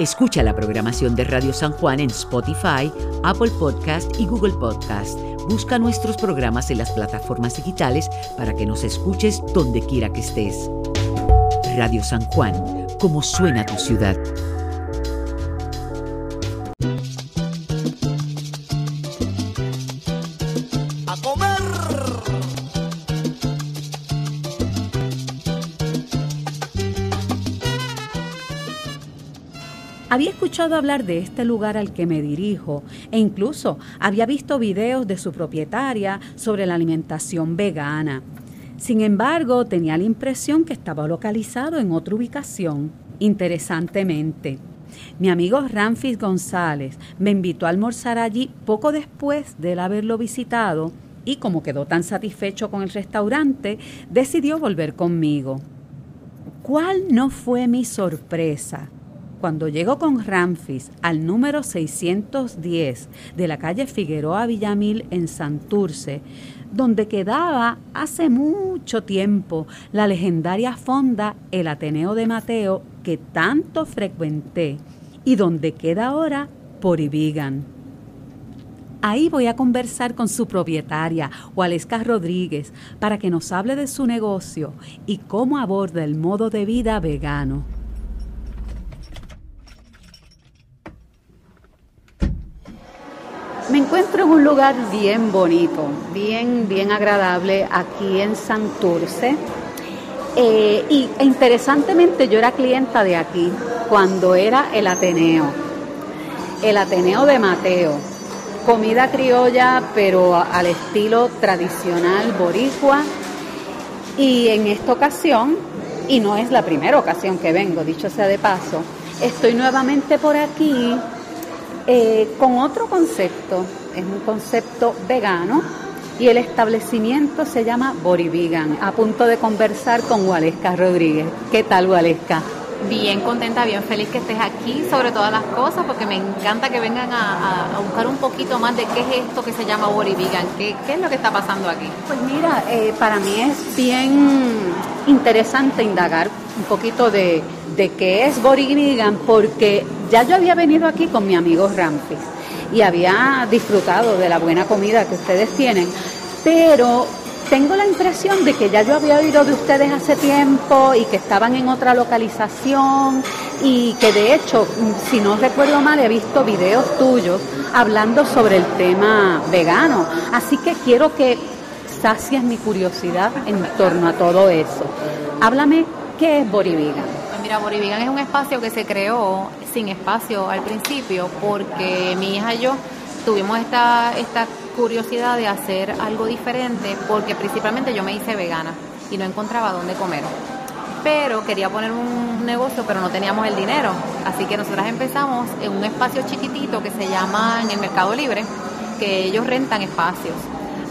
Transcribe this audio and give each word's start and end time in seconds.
Escucha 0.00 0.42
la 0.42 0.56
programación 0.56 1.14
de 1.14 1.24
Radio 1.24 1.52
San 1.52 1.72
Juan 1.72 2.00
en 2.00 2.08
Spotify, 2.08 2.90
Apple 3.22 3.50
Podcast 3.58 4.18
y 4.18 4.24
Google 4.26 4.54
Podcast. 4.54 5.18
Busca 5.46 5.78
nuestros 5.78 6.16
programas 6.16 6.70
en 6.70 6.78
las 6.78 6.90
plataformas 6.92 7.56
digitales 7.56 8.08
para 8.38 8.54
que 8.54 8.64
nos 8.64 8.82
escuches 8.82 9.42
donde 9.52 9.82
quiera 9.82 10.10
que 10.10 10.20
estés. 10.20 10.70
Radio 11.76 12.02
San 12.02 12.24
Juan, 12.30 12.86
como 12.98 13.20
suena 13.20 13.66
tu 13.66 13.74
ciudad. 13.74 14.16
Escuchado 30.60 30.76
hablar 30.76 31.06
de 31.06 31.16
este 31.16 31.46
lugar 31.46 31.78
al 31.78 31.94
que 31.94 32.04
me 32.04 32.20
dirijo 32.20 32.82
e 33.10 33.18
incluso 33.18 33.78
había 33.98 34.26
visto 34.26 34.58
videos 34.58 35.06
de 35.06 35.16
su 35.16 35.32
propietaria 35.32 36.20
sobre 36.34 36.66
la 36.66 36.74
alimentación 36.74 37.56
vegana. 37.56 38.22
Sin 38.76 39.00
embargo, 39.00 39.64
tenía 39.64 39.96
la 39.96 40.04
impresión 40.04 40.66
que 40.66 40.74
estaba 40.74 41.08
localizado 41.08 41.78
en 41.78 41.92
otra 41.92 42.14
ubicación. 42.14 42.92
Interesantemente, 43.20 44.58
mi 45.18 45.30
amigo 45.30 45.62
Ramfis 45.66 46.18
González 46.18 46.98
me 47.18 47.30
invitó 47.30 47.64
a 47.64 47.70
almorzar 47.70 48.18
allí 48.18 48.50
poco 48.66 48.92
después 48.92 49.54
de 49.58 49.80
haberlo 49.80 50.18
visitado 50.18 50.92
y 51.24 51.36
como 51.36 51.62
quedó 51.62 51.86
tan 51.86 52.02
satisfecho 52.02 52.70
con 52.70 52.82
el 52.82 52.90
restaurante, 52.90 53.78
decidió 54.10 54.58
volver 54.58 54.94
conmigo. 54.94 55.58
¿Cuál 56.62 57.04
no 57.10 57.30
fue 57.30 57.66
mi 57.66 57.86
sorpresa? 57.86 58.90
Cuando 59.40 59.68
llego 59.68 59.98
con 59.98 60.22
Ramfis 60.22 60.90
al 61.00 61.24
número 61.24 61.62
610 61.62 63.08
de 63.34 63.48
la 63.48 63.56
calle 63.56 63.86
Figueroa 63.86 64.44
Villamil 64.44 65.06
en 65.10 65.28
Santurce, 65.28 66.20
donde 66.70 67.08
quedaba 67.08 67.78
hace 67.94 68.28
mucho 68.28 69.02
tiempo 69.02 69.66
la 69.92 70.06
legendaria 70.06 70.76
fonda 70.76 71.36
El 71.52 71.68
Ateneo 71.68 72.14
de 72.14 72.26
Mateo 72.26 72.82
que 73.02 73.16
tanto 73.16 73.86
frecuenté 73.86 74.76
y 75.24 75.36
donde 75.36 75.72
queda 75.72 76.08
ahora 76.08 76.48
Poribigan. 76.82 77.64
Ahí 79.00 79.30
voy 79.30 79.46
a 79.46 79.56
conversar 79.56 80.14
con 80.14 80.28
su 80.28 80.46
propietaria, 80.46 81.30
Waleska 81.56 82.04
Rodríguez, 82.04 82.74
para 82.98 83.18
que 83.18 83.30
nos 83.30 83.52
hable 83.52 83.74
de 83.74 83.86
su 83.86 84.06
negocio 84.06 84.74
y 85.06 85.16
cómo 85.16 85.56
aborda 85.56 86.04
el 86.04 86.16
modo 86.16 86.50
de 86.50 86.66
vida 86.66 87.00
vegano. 87.00 87.64
Me 93.70 93.78
encuentro 93.78 94.19
en 94.19 94.19
un 94.30 94.44
lugar 94.44 94.76
bien 94.92 95.32
bonito, 95.32 95.88
bien, 96.14 96.68
bien 96.68 96.92
agradable 96.92 97.66
aquí 97.70 98.20
en 98.20 98.36
Santurce. 98.36 99.34
Eh, 100.36 100.84
y 100.88 101.08
interesantemente 101.20 102.28
yo 102.28 102.38
era 102.38 102.52
clienta 102.52 103.02
de 103.02 103.16
aquí 103.16 103.50
cuando 103.88 104.36
era 104.36 104.68
el 104.72 104.86
Ateneo, 104.86 105.46
el 106.62 106.76
Ateneo 106.76 107.26
de 107.26 107.38
Mateo. 107.40 107.94
Comida 108.64 109.10
criolla, 109.10 109.82
pero 109.94 110.36
al 110.36 110.66
estilo 110.66 111.28
tradicional 111.40 112.32
boricua. 112.38 113.02
Y 114.16 114.48
en 114.48 114.68
esta 114.68 114.92
ocasión, 114.92 115.56
y 116.06 116.20
no 116.20 116.36
es 116.36 116.52
la 116.52 116.62
primera 116.62 116.98
ocasión 116.98 117.38
que 117.38 117.52
vengo, 117.52 117.82
dicho 117.82 118.08
sea 118.08 118.28
de 118.28 118.38
paso, 118.38 118.82
estoy 119.20 119.54
nuevamente 119.54 120.18
por 120.18 120.36
aquí 120.36 120.94
eh, 121.86 122.36
con 122.38 122.58
otro 122.58 122.86
concepto, 122.86 123.64
es 123.94 124.04
un 124.04 124.20
concepto 124.20 124.94
vegano 125.08 125.62
y 126.18 126.28
el 126.28 126.36
establecimiento 126.36 127.46
se 127.46 127.64
llama 127.64 127.94
Borivigan, 128.02 128.78
a 128.82 128.92
punto 128.92 129.26
de 129.26 129.38
conversar 129.38 130.02
con 130.02 130.28
Waleska 130.28 130.76
Rodríguez. 130.76 131.26
¿Qué 131.50 131.62
tal, 131.62 131.88
Waleska? 131.88 132.42
Bien 132.88 133.20
contenta, 133.20 133.64
bien 133.64 133.82
feliz 133.82 134.08
que 134.08 134.18
estés 134.18 134.38
aquí 134.38 134.84
sobre 134.90 135.12
todas 135.12 135.32
las 135.32 135.42
cosas, 135.44 135.84
porque 135.86 136.06
me 136.06 136.16
encanta 136.16 136.68
que 136.68 136.80
vengan 136.80 137.10
a, 137.12 137.78
buscar 137.82 138.06
un 138.06 138.16
poquito 138.16 138.58
más 138.58 138.76
de 138.76 138.84
qué 138.84 139.00
es 139.00 139.28
esto 139.28 139.42
que 139.42 139.52
se 139.52 139.64
llama 139.64 139.88
Borivigan, 139.88 140.46
qué, 140.58 140.74
qué 140.86 140.94
es 140.94 141.00
lo 141.00 141.08
que 141.08 141.14
está 141.14 141.30
pasando 141.30 141.68
aquí. 141.68 141.86
Pues 142.06 142.18
mira, 142.22 142.64
eh, 142.70 142.94
para 142.98 143.16
mí 143.16 143.40
es 143.40 143.76
bien 143.76 144.72
interesante 145.06 145.82
indagar 145.82 146.28
un 146.56 146.64
poquito 146.64 147.10
de, 147.10 147.42
de 147.76 147.92
qué 147.92 148.26
es 148.26 148.42
Borivigan, 148.42 149.18
porque 149.26 149.86
ya 150.10 150.22
yo 150.22 150.36
había 150.36 150.54
venido 150.54 150.86
aquí 150.86 151.06
con 151.06 151.26
mi 151.26 151.34
amigo 151.34 151.68
Ramfis 151.74 152.18
y 152.72 152.82
había 152.82 153.46
disfrutado 153.50 154.16
de 154.16 154.28
la 154.28 154.38
buena 154.38 154.64
comida 154.64 155.04
que 155.04 155.14
ustedes 155.14 155.50
tienen, 155.50 155.88
pero 156.44 157.06
tengo 157.50 157.74
la 157.74 157.84
impresión 157.84 158.44
de 158.44 158.54
que 158.54 158.70
ya 158.70 158.82
yo 158.82 158.94
había 158.94 159.18
oído 159.18 159.44
de 159.44 159.52
ustedes 159.52 159.92
hace 159.92 160.14
tiempo 160.14 160.94
y 160.94 161.04
que 161.06 161.16
estaban 161.16 161.56
en 161.56 161.68
otra 161.68 161.94
localización 161.94 163.24
y 163.62 163.94
que 163.94 164.12
de 164.12 164.34
hecho, 164.34 164.66
si 165.10 165.20
no 165.20 165.36
recuerdo 165.36 165.80
mal, 165.80 165.98
he 165.98 166.08
visto 166.08 166.44
videos 166.44 166.96
tuyos 166.96 167.40
hablando 167.74 168.24
sobre 168.24 168.58
el 168.58 168.64
tema 168.78 169.42
vegano. 169.50 170.06
Así 170.32 170.58
que 170.58 170.74
quiero 170.84 171.14
que 171.16 171.38
sacies 172.00 172.42
mi 172.42 172.56
curiosidad 172.56 173.32
en 173.46 173.62
torno 173.76 174.08
a 174.08 174.12
todo 174.12 174.48
eso. 174.48 174.84
Háblame, 175.40 175.84
¿qué 176.18 176.40
es 176.40 176.50
Borivigan? 176.50 177.19
Mira, 177.50 177.58
Borivigan 177.58 178.00
es 178.00 178.08
un 178.08 178.20
espacio 178.20 178.60
que 178.60 178.70
se 178.70 178.86
creó 178.86 179.50
sin 179.74 179.88
espacio 179.88 180.48
al 180.48 180.62
principio 180.62 181.28
porque 181.40 182.14
mi 182.16 182.36
hija 182.36 182.54
y 182.54 182.60
yo 182.60 182.76
tuvimos 183.26 183.58
esta, 183.58 184.12
curiosidad 184.76 185.36
de 185.36 185.48
hacer 185.48 185.90
algo 186.00 186.26
diferente 186.26 186.96
porque 187.08 187.34
principalmente 187.34 187.92
yo 187.92 188.04
me 188.04 188.12
hice 188.12 188.36
vegana 188.36 188.72
y 189.10 189.18
no 189.18 189.24
encontraba 189.24 189.72
dónde 189.72 189.94
comer. 189.94 190.22
Pero 191.02 191.44
quería 191.44 191.68
poner 191.68 191.90
un 191.90 192.46
negocio, 192.46 192.84
pero 192.86 193.00
no 193.00 193.10
teníamos 193.10 193.44
el 193.48 193.56
dinero. 193.56 193.90
Así 194.24 194.44
que 194.44 194.56
nosotras 194.56 194.86
empezamos 194.86 195.48
en 195.60 195.72
un 195.72 195.82
espacio 195.82 196.22
chiquitito 196.30 196.80
que 196.80 196.92
se 196.92 197.08
llama 197.08 197.62
en 197.64 197.72
el 197.72 197.80
Mercado 197.80 198.14
Libre, 198.14 198.44
que 199.00 199.24
ellos 199.24 199.44
rentan 199.44 199.82
espacios. 199.82 200.36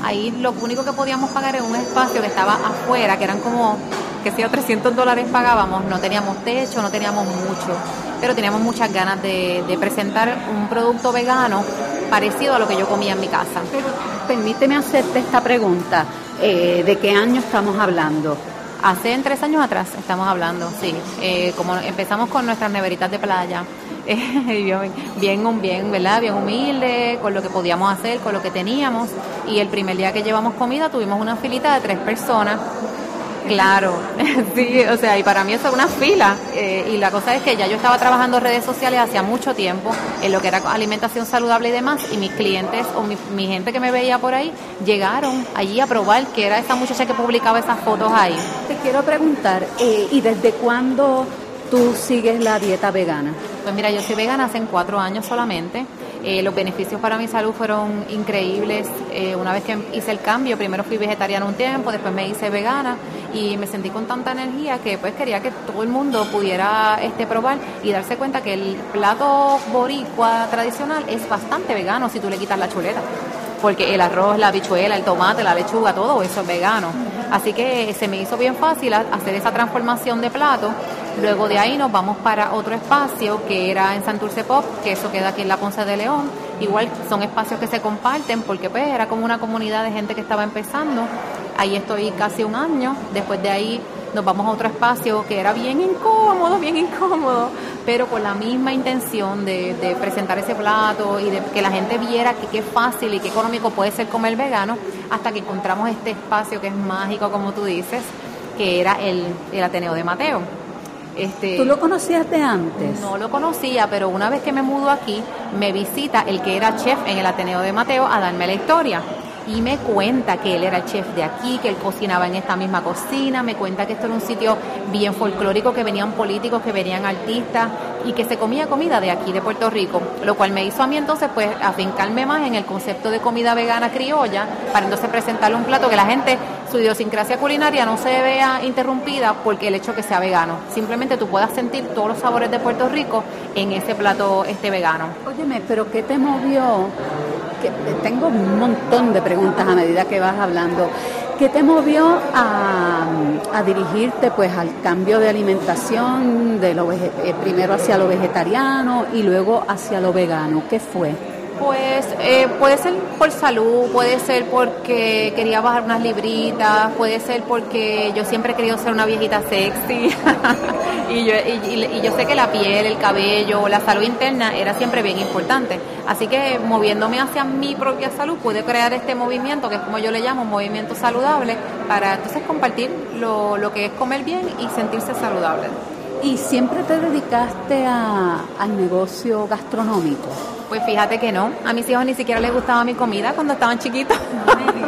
Ahí 0.04 0.32
lo 0.32 0.52
único 0.52 0.84
que 0.84 0.92
podíamos 0.92 1.30
pagar 1.30 1.56
era 1.56 1.64
un 1.64 1.78
espacio 1.78 2.20
que 2.20 2.28
estaba 2.28 2.56
afuera, 2.56 3.18
que 3.18 3.24
eran 3.24 3.40
como 3.40 3.78
que 4.24 4.32
si 4.32 4.44
a 4.44 4.50
300 4.50 4.96
dólares 4.96 5.28
pagábamos, 5.32 5.86
no 5.86 6.00
teníamos 6.00 6.38
techo, 6.44 6.82
no 6.82 6.90
teníamos 6.90 7.26
mucho, 7.26 7.76
pero 8.20 8.36
teníamos 8.36 8.62
muchas 8.62 8.92
ganas 8.92 9.22
de, 9.22 9.78
presentar 9.80 10.38
un 10.54 10.68
producto 10.68 11.12
vegano 11.12 11.64
parecido 12.10 12.56
a 12.56 12.60
lo 12.60 12.68
que 12.68 12.78
yo 12.78 12.88
comía 12.88 13.14
en 13.14 13.22
mi 13.22 13.28
casa. 13.28 13.62
permíteme 14.28 14.76
hacerte 14.76 15.20
esta 15.20 15.42
pregunta, 15.42 16.06
eh, 16.42 16.84
¿de 16.86 16.98
qué 16.98 17.12
año 17.12 17.40
estamos 17.40 17.78
hablando? 17.80 18.38
Hace 18.82 19.18
tres 19.18 19.44
años 19.44 19.62
atrás 19.62 19.90
estamos 19.98 20.28
hablando, 20.28 20.70
sí. 20.80 20.96
Eh, 21.22 21.54
como 21.58 21.76
empezamos 21.78 22.30
con 22.30 22.46
nuestras 22.46 22.72
neveritas 22.72 23.12
de 23.12 23.20
playa, 23.20 23.66
bien, 24.08 24.92
bien, 25.18 25.62
bien, 25.62 25.92
¿verdad? 25.92 26.22
Bien 26.22 26.34
humilde, 26.34 27.20
con 27.22 27.34
lo 27.34 27.42
que 27.42 27.50
podíamos 27.50 27.92
hacer, 27.92 28.20
con 28.20 28.34
lo 28.34 28.42
que 28.42 28.52
teníamos. 28.52 29.10
Y 29.48 29.60
el 29.60 29.68
primer 29.68 29.98
día 29.98 30.14
que 30.14 30.24
llevamos 30.24 30.54
comida 30.54 30.90
tuvimos 30.90 31.20
una 31.20 31.36
filita 31.36 31.76
de 31.76 31.82
tres 31.82 31.98
personas 32.00 32.58
Claro, 33.50 33.94
sí, 34.56 34.82
o 34.84 34.98
sea, 34.98 35.18
y 35.18 35.24
para 35.24 35.44
mí 35.44 35.54
eso 35.54 35.68
es 35.68 35.74
una 35.74 35.88
fila. 35.88 36.36
Eh, 36.54 36.92
y 36.94 36.98
la 36.98 37.12
cosa 37.12 37.36
es 37.36 37.42
que 37.42 37.56
ya 37.56 37.68
yo 37.68 37.76
estaba 37.76 37.98
trabajando 37.98 38.40
redes 38.40 38.64
sociales 38.64 39.00
hacía 39.00 39.24
mucho 39.24 39.54
tiempo 39.54 39.92
en 40.22 40.32
lo 40.32 40.42
que 40.42 40.48
era 40.48 40.58
alimentación 40.58 41.26
saludable 41.26 41.70
y 41.70 41.72
demás, 41.72 42.02
y 42.12 42.18
mis 42.18 42.32
clientes 42.32 42.86
o 42.96 43.04
mi, 43.04 43.48
gente 43.48 43.74
que 43.74 43.80
me 43.80 43.92
veía 43.92 44.20
por 44.20 44.34
ahí 44.34 44.52
llegaron 44.86 45.46
allí 45.56 45.80
a 45.80 45.88
probar 45.88 46.28
que 46.28 46.46
era 46.46 46.60
esa 46.60 46.76
muchacha 46.76 47.06
que 47.06 47.14
publicaba 47.14 47.60
esas 47.60 47.80
fotos 47.80 48.12
ahí. 48.14 48.36
Te 48.68 48.76
quiero 48.78 49.02
preguntar, 49.04 49.66
eh, 49.80 50.08
¿y 50.12 50.22
desde 50.22 50.52
cuándo 50.52 51.26
tú 51.72 51.96
sigues 51.96 52.40
la 52.40 52.60
dieta 52.60 52.92
vegana? 52.92 53.34
Pues 53.64 53.74
mira, 53.74 53.90
yo 53.90 54.02
soy 54.02 54.16
vegana 54.16 54.46
hace 54.46 54.62
cuatro 54.62 55.00
años 55.00 55.26
solamente. 55.26 55.86
Eh, 56.24 56.42
los 56.44 56.54
beneficios 56.54 57.00
para 57.00 57.18
mi 57.18 57.28
salud 57.28 57.54
fueron 57.54 58.06
increíbles. 58.10 58.88
Eh, 59.12 59.36
una 59.36 59.54
vez 59.54 59.64
que 59.64 59.78
hice 59.94 60.12
el 60.12 60.20
cambio, 60.20 60.58
primero 60.58 60.84
fui 60.84 60.98
vegetariana 60.98 61.46
un 61.46 61.54
tiempo, 61.54 61.92
después 61.92 62.14
me 62.14 62.28
hice 62.28 62.50
vegana 62.50 62.98
y 63.34 63.56
me 63.58 63.68
sentí 63.68 63.90
con 63.90 64.06
tanta 64.06 64.32
energía 64.34 64.80
que 64.80 64.98
pues 64.98 65.14
quería 65.14 65.42
que 65.42 65.52
todo 65.52 65.82
el 65.82 65.90
mundo 65.90 66.26
pudiera 66.32 67.00
este 67.02 67.26
probar 67.26 67.58
y 67.84 67.92
darse 67.92 68.18
cuenta 68.18 68.42
que 68.42 68.54
el 68.54 68.76
plato 68.92 69.60
boricua 69.72 70.48
tradicional 70.52 71.06
es 71.08 71.28
bastante 71.30 71.74
vegano 71.74 72.10
si 72.10 72.20
tú 72.20 72.30
le 72.30 72.38
quitas 72.38 72.60
la 72.60 72.68
chuleta. 72.68 73.00
Porque 73.62 73.94
el 73.94 74.02
arroz, 74.02 74.38
la 74.38 74.52
bichuela, 74.52 74.96
el 74.96 75.04
tomate, 75.04 75.44
la 75.44 75.54
lechuga, 75.54 75.94
todo 75.94 76.22
eso 76.22 76.42
es 76.42 76.48
vegano. 76.48 76.90
Así 77.32 77.54
que 77.54 77.94
se 77.94 78.08
me 78.08 78.22
hizo 78.22 78.38
bien 78.38 78.56
fácil 78.56 78.94
hacer 78.94 79.36
esa 79.36 79.52
transformación 79.52 80.20
de 80.22 80.30
plato 80.32 80.72
Luego 81.22 81.48
de 81.48 81.58
ahí 81.58 81.78
nos 81.78 81.92
vamos 81.92 82.18
para 82.18 82.54
otro 82.54 82.74
espacio 82.76 83.46
que 83.48 83.72
era 83.72 83.96
en 83.96 84.04
Santurce 84.06 84.44
Pop, 84.44 84.64
que 84.84 84.94
eso 84.94 85.12
queda 85.12 85.30
aquí 85.30 85.42
en 85.42 85.48
la 85.50 85.58
Ponce 85.58 85.84
de 85.84 85.98
León. 85.98 86.30
Igual 86.62 86.90
son 87.10 87.24
espacios 87.24 87.60
que 87.60 87.68
se 87.68 87.82
comparten 87.82 88.42
porque 88.44 88.70
pues 88.70 88.88
era 88.88 89.08
como 89.08 89.26
una 89.26 89.40
comunidad 89.40 89.84
de 89.84 89.92
gente 89.92 90.16
que 90.16 90.22
estaba 90.22 90.44
empezando. 90.44 91.04
Ahí 91.58 91.76
estoy 91.76 92.12
casi 92.12 92.44
un 92.44 92.56
año. 92.56 92.96
Después 93.14 93.42
de 93.42 93.50
ahí 93.50 93.82
nos 94.14 94.26
vamos 94.26 94.46
a 94.48 94.50
otro 94.52 94.68
espacio 94.68 95.26
que 95.28 95.40
era 95.40 95.54
bien 95.54 95.82
incómodo, 95.82 96.58
bien 96.60 96.78
incómodo, 96.78 97.50
pero 97.86 98.08
con 98.08 98.24
la 98.24 98.34
misma 98.34 98.74
intención 98.74 99.46
de, 99.46 99.96
presentar 100.00 100.40
ese 100.40 100.56
plato 100.56 101.20
y 101.20 101.30
de 101.30 101.42
que 101.54 101.62
la 101.62 101.72
gente 101.72 101.98
viera 101.98 102.34
que 102.34 102.48
qué 102.48 102.62
fácil 102.62 103.14
y 103.14 103.20
qué 103.20 103.28
económico 103.28 103.72
puede 103.72 103.92
ser 103.92 104.08
comer 104.08 104.36
vegano, 104.36 104.78
hasta 105.10 105.32
que 105.32 105.40
encontramos 105.40 105.90
este 105.90 106.12
espacio 106.12 106.62
que 106.62 106.68
es 106.68 106.76
mágico, 106.76 107.30
como 107.32 107.52
tú 107.52 107.66
dices, 107.66 108.02
que 108.58 108.80
era 108.80 109.00
el, 109.02 109.26
el 109.52 109.64
Ateneo 109.64 109.94
de 109.94 110.04
Mateo. 110.04 110.59
Este, 111.24 111.58
¿Tú 111.58 111.66
lo 111.66 111.80
conocías 111.80 112.30
de 112.30 112.42
antes? 112.42 113.00
No 113.02 113.18
lo 113.18 113.30
conocía, 113.30 113.88
pero 113.90 114.10
una 114.10 114.30
vez 114.30 114.42
que 114.42 114.52
me 114.52 114.62
mudo 114.62 114.90
aquí, 114.90 115.22
me 115.58 115.72
visita 115.72 116.24
el 116.28 116.42
que 116.42 116.58
era 116.58 116.76
chef 116.78 116.98
en 117.08 117.18
el 117.18 117.26
Ateneo 117.26 117.62
de 117.62 117.74
Mateo 117.74 118.06
a 118.06 118.20
darme 118.20 118.48
la 118.48 118.54
historia. 118.54 119.02
Y 119.48 119.62
me 119.62 119.78
cuenta 119.78 120.38
que 120.38 120.56
él 120.56 120.64
era 120.64 120.78
el 120.78 120.86
chef 120.86 121.08
de 121.16 121.24
aquí, 121.24 121.58
que 121.58 121.70
él 121.70 121.76
cocinaba 121.78 122.28
en 122.28 122.36
esta 122.36 122.56
misma 122.56 122.84
cocina, 122.84 123.42
me 123.42 123.56
cuenta 123.56 123.88
que 123.88 123.94
esto 123.94 124.06
era 124.06 124.14
un 124.14 124.22
sitio 124.22 124.56
bien 124.92 125.14
folclórico, 125.16 125.74
que 125.74 125.84
venían 125.84 126.12
políticos, 126.12 126.62
que 126.62 126.72
venían 126.72 127.04
artistas 127.04 127.68
y 128.06 128.14
que 128.14 128.26
se 128.26 128.38
comía 128.38 128.68
comida 128.68 129.02
de 129.02 129.10
aquí, 129.10 129.32
de 129.32 129.42
Puerto 129.42 129.70
Rico, 129.70 130.02
lo 130.24 130.36
cual 130.36 130.52
me 130.52 130.64
hizo 130.64 130.84
a 130.84 130.88
mí 130.88 130.98
entonces 130.98 131.30
pues 131.34 131.50
afincarme 131.62 132.26
más 132.26 132.46
en 132.46 132.56
el 132.56 132.66
concepto 132.66 133.10
de 133.10 133.20
comida 133.20 133.56
vegana 133.56 133.92
criolla 133.92 134.46
para 134.72 134.86
entonces 134.86 135.10
presentarle 135.10 135.58
un 135.58 135.64
plato 135.64 135.90
que 135.90 135.96
la 135.96 136.06
gente, 136.06 136.38
su 136.70 136.78
idiosincrasia 136.78 137.38
culinaria 137.38 137.86
no 137.86 137.98
se 137.98 138.10
vea 138.22 138.62
interrumpida 138.64 139.34
porque 139.44 139.68
el 139.68 139.76
hecho 139.76 139.96
que 139.96 140.04
sea 140.04 140.20
vegano, 140.20 140.56
simplemente 140.74 141.18
tú 141.18 141.28
puedas 141.28 141.52
sentir 141.52 141.84
todos 141.96 142.10
los 142.10 142.20
sabores 142.20 142.52
de 142.52 142.60
Puerto 142.60 142.88
Rico 142.90 143.24
en 143.56 143.72
ese 143.72 143.96
plato 143.96 144.46
este 144.46 144.70
vegano. 144.70 145.08
Óyeme, 145.26 145.62
pero 145.68 145.92
¿qué 145.92 146.04
te 146.04 146.18
movió? 146.18 146.88
Que 147.62 147.72
tengo 148.04 148.28
un 148.28 148.60
montón 148.60 149.14
de 149.14 149.22
preguntas 149.22 149.68
a 149.68 149.76
medida 149.76 150.06
que 150.06 150.20
vas 150.20 150.38
hablando. 150.40 150.90
¿Qué 151.38 151.50
te 151.50 151.64
movió 151.64 152.20
a, 152.34 153.06
dirigirte 153.66 154.32
pues 154.32 154.52
al 154.52 154.82
cambio 154.82 155.20
de 155.20 155.30
alimentación, 155.30 156.60
de 156.60 156.74
lo, 156.74 156.92
eh, 156.92 157.12
primero 157.42 157.74
hacia 157.74 157.98
lo 157.98 158.08
vegetariano 158.08 159.06
y 159.14 159.24
luego 159.24 159.64
hacia 159.68 160.00
lo 160.02 160.12
vegano? 160.12 160.64
¿Qué 160.70 160.80
fue? 160.80 161.14
Pues 161.60 162.08
eh, 162.22 162.48
puede 162.58 162.78
ser 162.78 162.94
por 163.18 163.32
salud, 163.32 163.92
puede 163.92 164.20
ser 164.20 164.46
porque 164.46 165.34
quería 165.36 165.60
bajar 165.60 165.84
unas 165.84 166.02
libritas, 166.02 166.94
puede 166.98 167.20
ser 167.20 167.44
porque 167.44 168.14
yo 168.16 168.24
siempre 168.24 168.54
he 168.54 168.56
querido 168.56 168.78
ser 168.78 168.94
una 168.94 169.06
viejita 169.06 169.42
sexy 169.42 170.10
y, 171.10 171.26
yo, 171.26 171.34
y, 171.36 172.02
yo 172.02 172.16
sé 172.16 172.26
que 172.26 172.36
la 172.36 172.52
piel, 172.52 172.86
el 172.86 172.98
cabello, 172.98 173.68
la 173.68 173.82
salud 173.82 174.04
interna 174.04 174.56
era 174.56 174.74
siempre 174.76 175.04
bien 175.04 175.20
importante. 175.20 175.80
Así 176.08 176.28
que 176.28 176.60
moviéndome 176.60 177.20
hacia 177.20 177.44
mi 177.44 177.76
propia 177.76 178.10
salud 178.10 178.38
pude 178.38 178.64
crear 178.64 178.94
este 178.94 179.14
movimiento, 179.14 179.68
que 179.70 179.76
es 179.76 179.82
como 179.82 180.00
yo 180.00 180.12
le 180.12 180.22
llamo, 180.22 180.46
movimiento 180.46 180.96
saludable, 180.96 181.58
para 181.88 182.16
entonces 182.16 182.42
compartir 182.48 182.90
lo, 183.20 183.58
lo 183.58 183.74
que 183.74 183.88
es 183.88 183.92
comer 183.92 184.24
bien 184.24 184.48
y 184.60 184.68
sentirse 184.70 185.14
saludable. 185.14 185.68
¿Y 186.22 186.38
siempre 186.38 186.84
te 186.84 187.00
dedicaste 187.00 187.86
a, 187.86 188.42
al 188.60 188.76
negocio 188.76 189.48
gastronómico? 189.48 190.28
Pues 190.68 190.84
fíjate 190.84 191.18
que 191.18 191.32
no. 191.32 191.52
A 191.66 191.72
mis 191.72 191.90
hijos 191.90 192.06
ni 192.06 192.14
siquiera 192.14 192.42
les 192.42 192.54
gustaba 192.54 192.84
mi 192.84 192.94
comida 192.94 193.34
cuando 193.34 193.54
estaban 193.54 193.80
chiquitos. 193.80 194.18